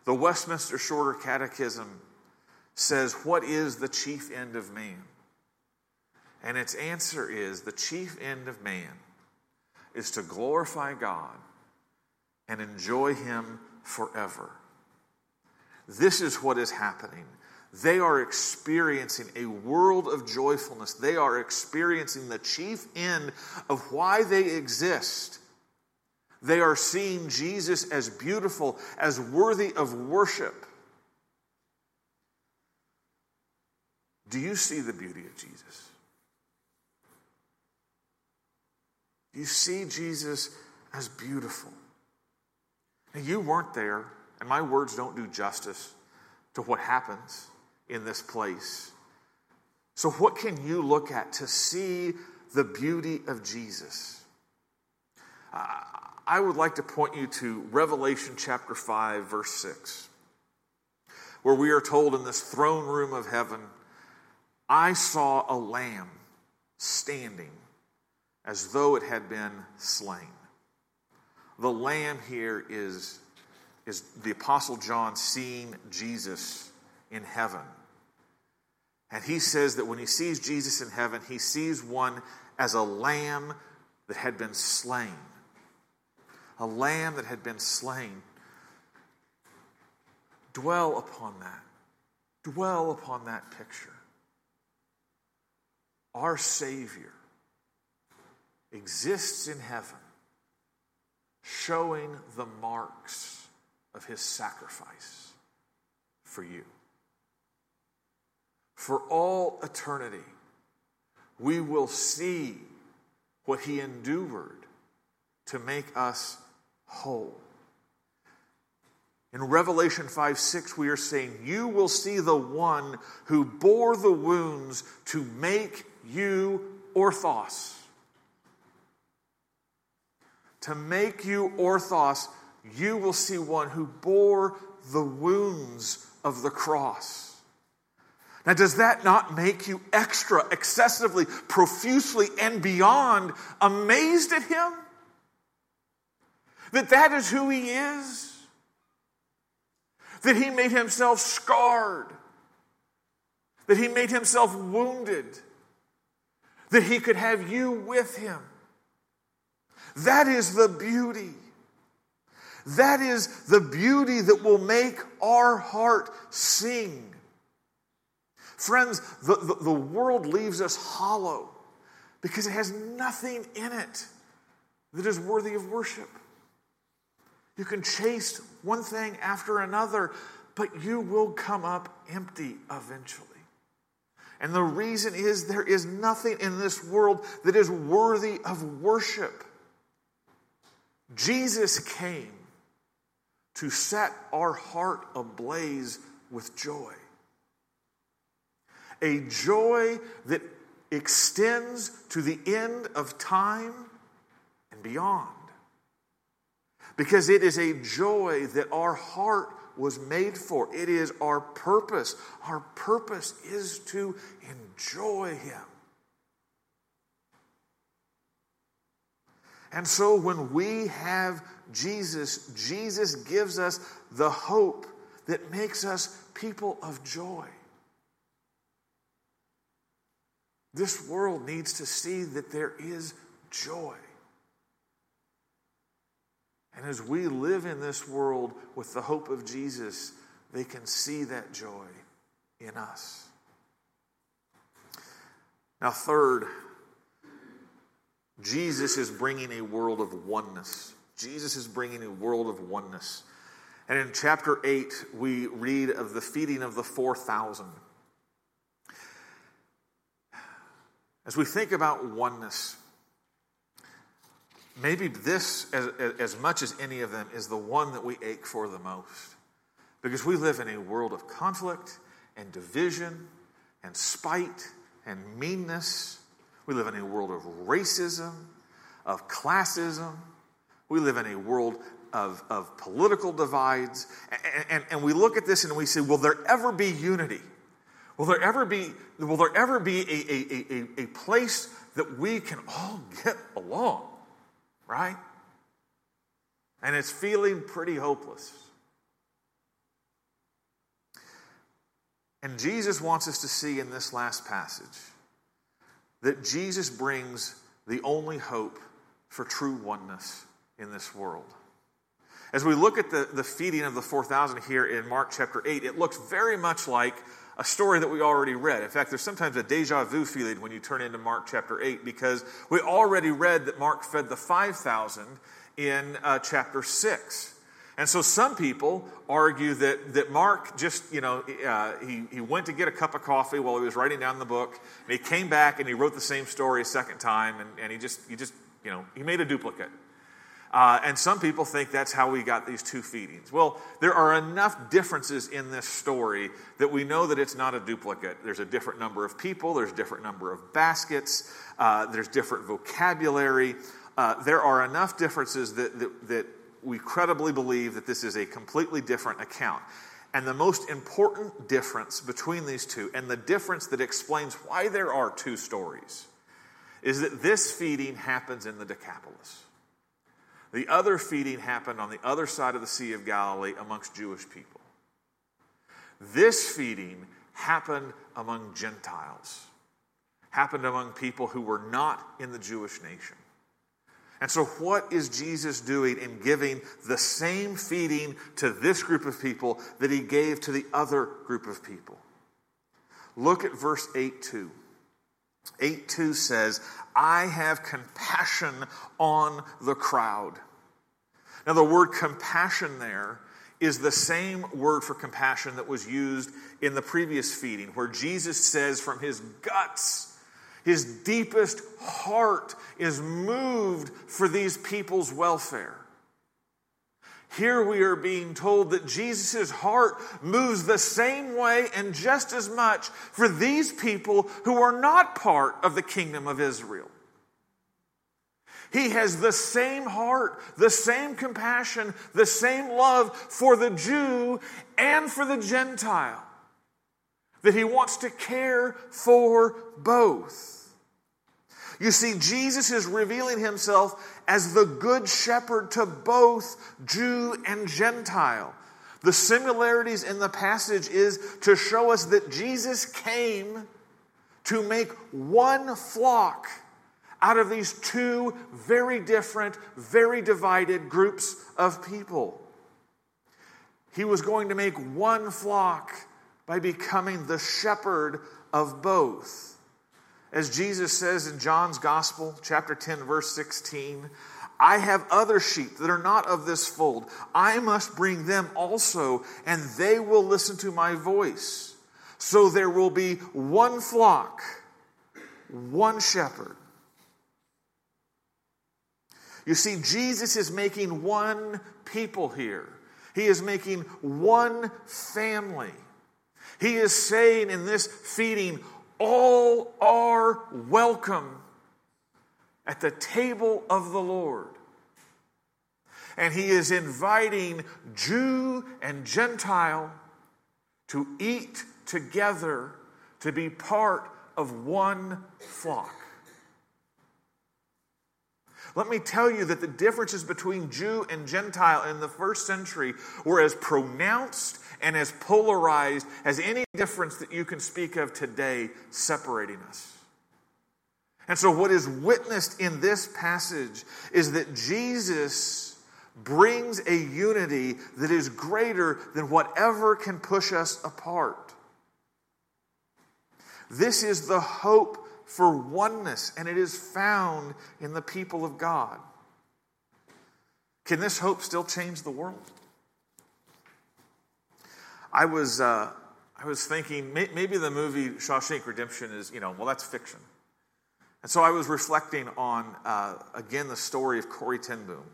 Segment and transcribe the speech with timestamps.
[0.04, 2.00] The Westminster Shorter Catechism
[2.74, 5.02] says, What is the chief end of man?
[6.42, 8.90] And its answer is the chief end of man
[9.94, 11.36] is to glorify God
[12.48, 14.50] and enjoy Him forever.
[15.88, 17.24] This is what is happening.
[17.82, 20.94] They are experiencing a world of joyfulness.
[20.94, 23.32] They are experiencing the chief end
[23.68, 25.40] of why they exist
[26.44, 30.66] they are seeing Jesus as beautiful, as worthy of worship.
[34.28, 35.88] Do you see the beauty of Jesus?
[39.32, 40.50] Do you see Jesus
[40.92, 41.72] as beautiful?
[43.14, 44.04] Now, you weren't there,
[44.38, 45.94] and my words don't do justice
[46.54, 47.46] to what happens
[47.88, 48.92] in this place.
[49.94, 52.12] So, what can you look at to see
[52.54, 54.20] the beauty of Jesus?
[55.50, 55.80] Uh,
[56.26, 60.08] I would like to point you to Revelation chapter 5, verse 6,
[61.42, 63.60] where we are told in this throne room of heaven,
[64.66, 66.08] I saw a lamb
[66.78, 67.50] standing
[68.46, 70.20] as though it had been slain.
[71.58, 73.18] The lamb here is,
[73.84, 76.70] is the Apostle John seeing Jesus
[77.10, 77.60] in heaven.
[79.10, 82.22] And he says that when he sees Jesus in heaven, he sees one
[82.58, 83.52] as a lamb
[84.08, 85.12] that had been slain
[86.58, 88.22] a lamb that had been slain.
[90.52, 91.62] Dwell upon that.
[92.44, 93.92] Dwell upon that picture.
[96.14, 97.12] Our Savior
[98.70, 99.98] exists in heaven,
[101.42, 103.46] showing the marks
[103.94, 105.32] of his sacrifice
[106.22, 106.64] for you.
[108.74, 110.24] For all eternity,
[111.38, 112.56] we will see
[113.44, 114.66] what he endured
[115.46, 116.36] to make us
[116.94, 117.34] whole.
[119.32, 124.12] In Revelation 5 6, we are saying, You will see the one who bore the
[124.12, 127.76] wounds to make you orthos.
[130.62, 132.28] To make you orthos,
[132.76, 134.56] you will see one who bore
[134.92, 137.34] the wounds of the cross.
[138.46, 144.72] Now, does that not make you extra, excessively, profusely, and beyond amazed at him?
[146.74, 148.34] That that is who he is?
[150.24, 152.08] that he made himself scarred,
[153.66, 155.26] that he made himself wounded,
[156.70, 158.40] that he could have you with him.
[159.98, 161.34] That is the beauty.
[162.66, 167.14] That is the beauty that will make our heart sing.
[168.56, 171.50] Friends, the, the, the, world leaves us hollow
[172.22, 174.06] because it has nothing in it
[174.94, 176.08] that is worthy of worship.
[177.56, 180.12] You can chase one thing after another,
[180.54, 183.28] but you will come up empty eventually.
[184.40, 189.44] And the reason is there is nothing in this world that is worthy of worship.
[191.14, 192.32] Jesus came
[193.54, 196.00] to set our heart ablaze
[196.30, 196.92] with joy.
[199.00, 200.42] A joy that
[200.90, 203.72] extends to the end of time
[204.72, 205.28] and beyond
[206.96, 210.74] because it is a joy that our heart was made for.
[210.74, 212.14] It is our purpose.
[212.46, 214.14] Our purpose is to
[214.48, 215.62] enjoy Him.
[219.72, 221.42] And so when we have
[221.72, 223.80] Jesus, Jesus gives us
[224.12, 224.86] the hope
[225.26, 227.46] that makes us people of joy.
[230.74, 233.14] This world needs to see that there is
[233.50, 233.94] joy.
[236.76, 240.12] And as we live in this world with the hope of Jesus,
[240.52, 241.86] they can see that joy
[242.60, 243.26] in us.
[245.80, 246.44] Now, third,
[248.42, 250.94] Jesus is bringing a world of oneness.
[251.16, 253.22] Jesus is bringing a world of oneness.
[253.88, 257.66] And in chapter 8, we read of the feeding of the 4,000.
[261.26, 262.76] As we think about oneness,
[264.80, 268.46] maybe this, as, as much as any of them, is the one that we ache
[268.46, 269.34] for the most.
[270.02, 271.98] Because we live in a world of conflict
[272.36, 273.26] and division
[273.82, 274.68] and spite
[275.06, 276.18] and meanness.
[276.66, 278.32] We live in a world of racism,
[279.06, 280.16] of classism.
[280.88, 281.76] We live in a world
[282.12, 284.06] of, of political divides.
[284.30, 287.40] And, and, and we look at this and we say, will there ever be unity?
[288.16, 292.40] Will there ever be, will there ever be a, a, a, a place that we
[292.40, 294.08] can all get along?
[294.86, 295.16] Right?
[296.82, 298.52] And it's feeling pretty hopeless.
[302.42, 304.86] And Jesus wants us to see in this last passage
[306.20, 307.54] that Jesus brings
[307.86, 308.78] the only hope
[309.28, 310.44] for true oneness
[310.78, 311.46] in this world.
[312.52, 315.84] As we look at the, the feeding of the 4,000 here in Mark chapter 8,
[315.84, 317.16] it looks very much like
[317.56, 318.82] a story that we already read.
[318.82, 322.04] In fact, there's sometimes a deja vu feeling when you turn into Mark chapter 8
[322.04, 325.26] because we already read that Mark fed the 5,000
[325.76, 327.54] in uh, chapter 6.
[327.96, 332.66] And so some people argue that, that Mark just, you know, uh, he, he went
[332.66, 335.18] to get a cup of coffee while he was writing down the book, and he
[335.18, 338.20] came back and he wrote the same story a second time, and, and he just,
[338.28, 338.52] he just,
[338.84, 339.90] you know, he made a duplicate.
[340.74, 343.52] Uh, and some people think that's how we got these two feedings.
[343.52, 347.80] Well, there are enough differences in this story that we know that it's not a
[347.80, 348.38] duplicate.
[348.42, 351.48] There's a different number of people, there's a different number of baskets,
[351.78, 353.76] uh, there's different vocabulary.
[354.18, 356.46] Uh, there are enough differences that, that, that
[356.82, 359.82] we credibly believe that this is a completely different account.
[360.34, 365.12] And the most important difference between these two, and the difference that explains why there
[365.12, 366.26] are two stories,
[367.00, 369.60] is that this feeding happens in the Decapolis.
[370.74, 374.42] The other feeding happened on the other side of the Sea of Galilee amongst Jewish
[374.50, 374.80] people.
[376.20, 379.66] This feeding happened among Gentiles,
[380.50, 383.36] happened among people who were not in the Jewish nation.
[384.40, 389.40] And so, what is Jesus doing in giving the same feeding to this group of
[389.40, 392.18] people that he gave to the other group of people?
[393.36, 394.72] Look at verse 8 2.
[395.80, 396.80] 8 2 says,
[397.14, 398.74] I have compassion
[399.18, 400.54] on the crowd.
[401.66, 403.40] Now, the word compassion there
[403.80, 406.50] is the same word for compassion that was used
[406.80, 410.36] in the previous feeding, where Jesus says from his guts,
[410.84, 415.96] his deepest heart is moved for these people's welfare.
[417.56, 422.68] Here we are being told that Jesus' heart moves the same way and just as
[422.68, 427.08] much for these people who are not part of the kingdom of Israel.
[428.92, 434.60] He has the same heart, the same compassion, the same love for the Jew
[434.96, 436.42] and for the Gentile.
[437.62, 440.74] That he wants to care for both.
[442.00, 446.76] You see, Jesus is revealing himself as the good shepherd to both
[447.06, 448.74] Jew and Gentile.
[449.22, 453.86] The similarities in the passage is to show us that Jesus came
[454.64, 456.66] to make one flock
[457.40, 462.60] out of these two very different, very divided groups of people.
[464.14, 466.12] He was going to make one flock
[466.66, 468.40] by becoming the shepherd
[468.72, 469.73] of both.
[470.54, 474.30] As Jesus says in John's Gospel, chapter 10, verse 16,
[474.78, 477.24] I have other sheep that are not of this fold.
[477.52, 481.96] I must bring them also, and they will listen to my voice.
[482.38, 484.62] So there will be one flock,
[485.70, 486.76] one shepherd.
[489.66, 492.88] You see, Jesus is making one people here.
[493.34, 495.90] He is making one family.
[496.80, 498.80] He is saying in this feeding,
[499.24, 501.62] all are welcome
[502.86, 504.68] at the table of the Lord.
[506.36, 510.12] And he is inviting Jew and Gentile
[511.08, 512.92] to eat together
[513.40, 516.14] to be part of one flock.
[518.96, 523.14] Let me tell you that the differences between Jew and Gentile in the first century
[523.44, 528.90] were as pronounced and as polarized as any difference that you can speak of today
[529.10, 530.16] separating us.
[531.46, 536.00] And so, what is witnessed in this passage is that Jesus
[536.42, 541.72] brings a unity that is greater than whatever can push us apart.
[543.90, 549.18] This is the hope for oneness, and it is found in the people of God.
[551.04, 552.70] Can this hope still change the world?
[555.34, 556.10] I was, uh,
[556.56, 560.38] I was thinking maybe the movie Shawshank Redemption is, you know, well, that's fiction.
[561.42, 565.24] And so I was reflecting on, uh, again, the story of Corrie ten Boom.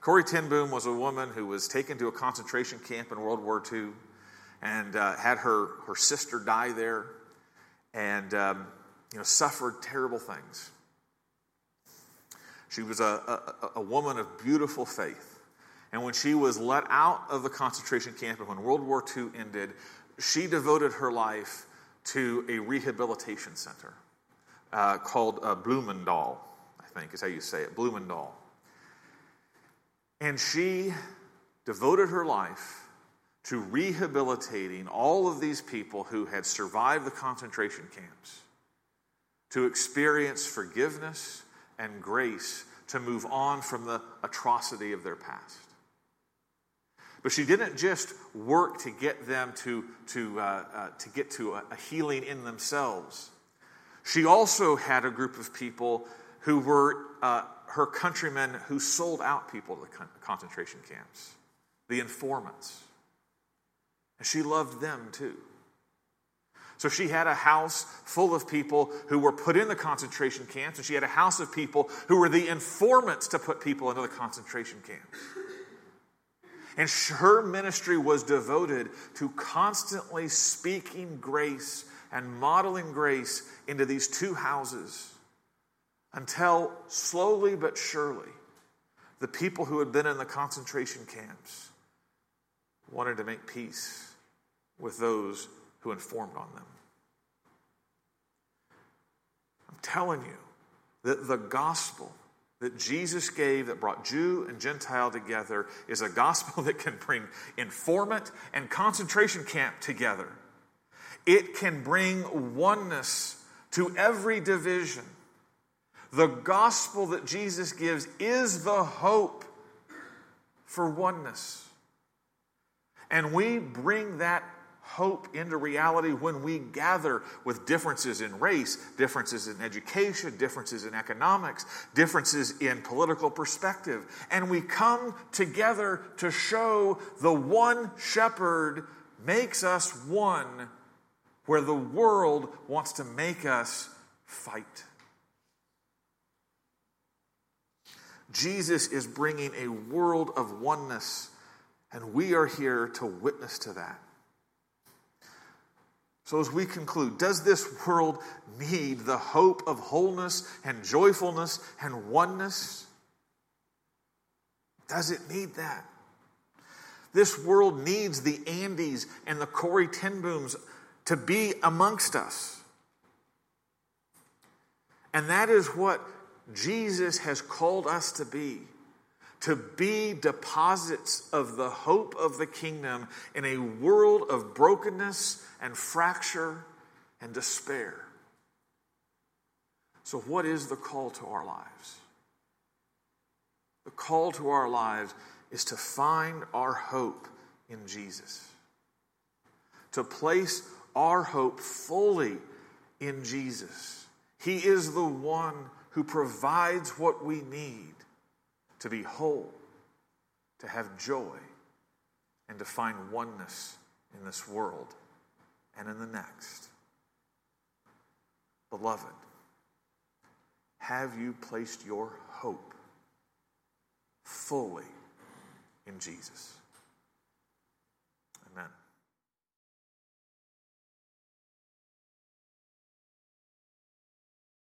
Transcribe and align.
Corrie 0.00 0.24
ten 0.24 0.48
Boom 0.48 0.70
was 0.70 0.86
a 0.86 0.92
woman 0.92 1.30
who 1.30 1.46
was 1.46 1.66
taken 1.66 1.98
to 1.98 2.06
a 2.06 2.12
concentration 2.12 2.78
camp 2.78 3.10
in 3.10 3.20
World 3.20 3.42
War 3.42 3.62
II 3.70 3.88
and 4.62 4.94
uh, 4.94 5.16
had 5.16 5.38
her, 5.38 5.80
her 5.86 5.96
sister 5.96 6.38
die 6.38 6.72
there. 6.72 7.06
And 7.92 8.32
um, 8.34 8.66
you 9.12 9.18
know, 9.18 9.24
suffered 9.24 9.82
terrible 9.82 10.18
things. 10.18 10.70
She 12.68 12.82
was 12.82 12.98
a, 12.98 13.04
a, 13.04 13.70
a, 13.76 13.80
woman 13.80 14.18
of 14.18 14.26
beautiful 14.42 14.84
faith. 14.84 15.33
And 15.94 16.02
when 16.02 16.12
she 16.12 16.34
was 16.34 16.58
let 16.58 16.82
out 16.90 17.22
of 17.30 17.44
the 17.44 17.48
concentration 17.48 18.14
camp 18.14 18.40
and 18.40 18.48
when 18.48 18.64
World 18.64 18.82
War 18.82 19.04
II 19.16 19.28
ended, 19.38 19.70
she 20.18 20.48
devoted 20.48 20.90
her 20.94 21.12
life 21.12 21.66
to 22.06 22.44
a 22.48 22.58
rehabilitation 22.58 23.54
center 23.54 23.94
uh, 24.72 24.98
called 24.98 25.38
uh, 25.44 25.54
Bloemendaal, 25.54 26.38
I 26.80 26.98
think 26.98 27.14
is 27.14 27.20
how 27.20 27.28
you 27.28 27.40
say 27.40 27.62
it, 27.62 27.76
Blumendahl. 27.76 28.32
And 30.20 30.40
she 30.40 30.92
devoted 31.64 32.08
her 32.08 32.26
life 32.26 32.88
to 33.44 33.60
rehabilitating 33.60 34.88
all 34.88 35.28
of 35.28 35.40
these 35.40 35.60
people 35.60 36.02
who 36.02 36.26
had 36.26 36.44
survived 36.44 37.06
the 37.06 37.12
concentration 37.12 37.84
camps 37.94 38.40
to 39.50 39.66
experience 39.66 40.44
forgiveness 40.44 41.44
and 41.78 42.02
grace 42.02 42.64
to 42.88 42.98
move 42.98 43.24
on 43.26 43.62
from 43.62 43.84
the 43.84 44.02
atrocity 44.24 44.90
of 44.90 45.04
their 45.04 45.14
past. 45.14 45.58
But 47.24 47.32
she 47.32 47.46
didn't 47.46 47.78
just 47.78 48.12
work 48.34 48.82
to 48.82 48.90
get 48.90 49.26
them 49.26 49.54
to, 49.56 49.84
to, 50.08 50.38
uh, 50.38 50.64
uh, 50.74 50.88
to 50.98 51.08
get 51.08 51.30
to 51.32 51.54
a, 51.54 51.64
a 51.70 51.76
healing 51.76 52.22
in 52.22 52.44
themselves. 52.44 53.30
She 54.04 54.26
also 54.26 54.76
had 54.76 55.06
a 55.06 55.10
group 55.10 55.38
of 55.38 55.54
people 55.54 56.06
who 56.40 56.60
were 56.60 56.98
uh, 57.22 57.44
her 57.68 57.86
countrymen 57.86 58.50
who 58.68 58.78
sold 58.78 59.22
out 59.22 59.50
people 59.50 59.76
to 59.76 59.80
the 59.80 59.96
con- 59.96 60.08
concentration 60.20 60.80
camps, 60.86 61.32
the 61.88 61.98
informants. 61.98 62.82
And 64.18 64.26
she 64.26 64.42
loved 64.42 64.82
them 64.82 65.08
too. 65.10 65.36
So 66.76 66.90
she 66.90 67.08
had 67.08 67.26
a 67.26 67.34
house 67.34 67.84
full 68.04 68.34
of 68.34 68.46
people 68.46 68.90
who 69.08 69.18
were 69.18 69.32
put 69.32 69.56
in 69.56 69.68
the 69.68 69.74
concentration 69.74 70.44
camps, 70.44 70.78
and 70.78 70.84
she 70.84 70.92
had 70.92 71.02
a 71.02 71.06
house 71.06 71.40
of 71.40 71.50
people 71.50 71.88
who 72.08 72.18
were 72.18 72.28
the 72.28 72.48
informants 72.48 73.28
to 73.28 73.38
put 73.38 73.62
people 73.62 73.88
into 73.88 74.02
the 74.02 74.08
concentration 74.08 74.82
camps. 74.86 75.18
And 76.76 76.90
her 76.90 77.42
ministry 77.42 77.96
was 77.96 78.22
devoted 78.22 78.90
to 79.14 79.28
constantly 79.30 80.28
speaking 80.28 81.18
grace 81.20 81.84
and 82.12 82.28
modeling 82.38 82.92
grace 82.92 83.42
into 83.68 83.84
these 83.84 84.08
two 84.08 84.34
houses 84.34 85.12
until 86.12 86.72
slowly 86.88 87.56
but 87.56 87.76
surely 87.76 88.30
the 89.20 89.28
people 89.28 89.64
who 89.64 89.78
had 89.78 89.92
been 89.92 90.06
in 90.06 90.18
the 90.18 90.24
concentration 90.24 91.06
camps 91.06 91.70
wanted 92.90 93.16
to 93.16 93.24
make 93.24 93.46
peace 93.46 94.12
with 94.78 94.98
those 94.98 95.48
who 95.80 95.92
informed 95.92 96.36
on 96.36 96.48
them. 96.54 96.64
I'm 99.68 99.78
telling 99.82 100.20
you 100.22 100.36
that 101.02 101.26
the 101.26 101.36
gospel 101.36 102.12
that 102.64 102.78
Jesus 102.78 103.28
gave 103.28 103.66
that 103.66 103.78
brought 103.78 104.06
Jew 104.06 104.46
and 104.48 104.58
Gentile 104.58 105.10
together 105.10 105.66
is 105.86 106.00
a 106.00 106.08
gospel 106.08 106.62
that 106.64 106.78
can 106.78 106.96
bring 106.98 107.24
informant 107.58 108.30
and 108.54 108.70
concentration 108.70 109.44
camp 109.44 109.80
together. 109.80 110.28
It 111.26 111.56
can 111.56 111.82
bring 111.82 112.56
oneness 112.56 113.36
to 113.72 113.94
every 113.98 114.40
division. 114.40 115.04
The 116.10 116.26
gospel 116.26 117.08
that 117.08 117.26
Jesus 117.26 117.72
gives 117.72 118.08
is 118.18 118.64
the 118.64 118.82
hope 118.82 119.44
for 120.64 120.88
oneness. 120.88 121.68
And 123.10 123.34
we 123.34 123.58
bring 123.58 124.18
that 124.18 124.42
hope 124.84 125.34
into 125.34 125.56
reality 125.56 126.10
when 126.10 126.42
we 126.42 126.58
gather 126.58 127.22
with 127.44 127.66
differences 127.66 128.20
in 128.20 128.38
race, 128.38 128.76
differences 128.96 129.48
in 129.48 129.60
education, 129.60 130.36
differences 130.36 130.84
in 130.84 130.94
economics, 130.94 131.66
differences 131.94 132.54
in 132.60 132.82
political 132.82 133.30
perspective. 133.30 134.06
And 134.30 134.50
we 134.50 134.60
come 134.60 135.14
together 135.32 136.02
to 136.18 136.30
show 136.30 136.98
the 137.20 137.32
one 137.32 137.90
shepherd 137.98 138.86
makes 139.24 139.64
us 139.64 139.90
one 140.06 140.68
where 141.46 141.60
the 141.60 141.74
world 141.74 142.48
wants 142.68 142.92
to 142.92 143.04
make 143.04 143.44
us 143.44 143.88
fight. 144.26 144.84
Jesus 148.32 148.88
is 148.88 149.06
bringing 149.06 149.52
a 149.56 149.68
world 149.68 150.30
of 150.36 150.60
oneness 150.60 151.30
And 151.94 152.12
we 152.12 152.34
are 152.34 152.46
here 152.46 152.88
to 152.94 153.06
witness 153.06 153.60
to 153.60 153.72
that. 153.74 154.00
So, 156.24 156.40
as 156.40 156.50
we 156.50 156.64
conclude, 156.64 157.18
does 157.18 157.44
this 157.44 157.66
world 157.86 158.18
need 158.58 159.00
the 159.00 159.18
hope 159.18 159.62
of 159.66 159.78
wholeness 159.78 160.48
and 160.64 160.82
joyfulness 160.82 161.60
and 161.82 162.08
oneness? 162.08 162.86
Does 164.88 165.10
it 165.10 165.20
need 165.30 165.54
that? 165.56 165.84
This 167.12 167.44
world 167.44 167.84
needs 167.84 168.22
the 168.22 168.40
Andes 168.46 169.06
and 169.26 169.40
the 169.40 169.46
Corrie 169.46 169.86
ten 169.86 170.20
Booms 170.22 170.56
to 171.04 171.16
be 171.16 171.54
amongst 171.62 172.16
us. 172.16 172.60
And 175.12 175.28
that 175.28 175.48
is 175.48 175.68
what 175.68 176.00
Jesus 176.54 177.18
has 177.18 177.40
called 177.40 177.86
us 177.86 178.12
to 178.12 178.24
be 178.24 178.62
to 179.44 179.56
be 179.56 180.14
deposits 180.14 181.28
of 181.30 181.56
the 181.56 181.68
hope 181.68 182.14
of 182.18 182.38
the 182.38 182.46
kingdom 182.46 183.06
in 183.34 183.44
a 183.44 183.58
world 183.58 184.22
of 184.30 184.54
brokenness 184.54 185.46
and 185.60 185.76
fracture 185.76 186.64
and 187.20 187.34
despair. 187.34 188.06
So, 190.02 190.20
what 190.20 190.46
is 190.46 190.68
the 190.68 190.76
call 190.76 191.10
to 191.10 191.26
our 191.26 191.44
lives? 191.44 191.96
The 193.84 193.90
call 193.90 194.32
to 194.32 194.48
our 194.48 194.66
lives 194.66 195.12
is 195.50 195.66
to 195.66 195.76
find 195.76 196.44
our 196.54 196.72
hope 196.72 197.28
in 197.68 197.86
Jesus, 197.86 198.48
to 199.92 200.04
place 200.04 200.62
our 200.96 201.22
hope 201.22 201.60
fully 201.60 202.38
in 202.98 203.22
Jesus. 203.24 204.06
He 204.42 204.56
is 204.56 204.94
the 204.94 205.04
one 205.04 205.68
who 205.90 206.02
provides 206.02 206.98
what 206.98 207.22
we 207.22 207.42
need 207.42 207.93
to 208.84 208.90
be 208.90 209.02
whole, 209.02 209.50
to 210.58 210.68
have 210.68 210.98
joy, 210.98 211.38
and 212.50 212.58
to 212.58 212.66
find 212.66 213.10
oneness 213.10 213.78
in 214.12 214.22
this 214.26 214.46
world 214.46 214.88
and 215.78 215.88
in 215.88 215.98
the 215.98 216.06
next. 216.06 216.68
Beloved, 218.68 219.06
have 220.76 221.18
you 221.18 221.34
placed 221.40 221.86
your 221.86 222.12
hope 222.28 222.74
fully 224.26 224.84
in 225.86 225.98
Jesus? 225.98 226.52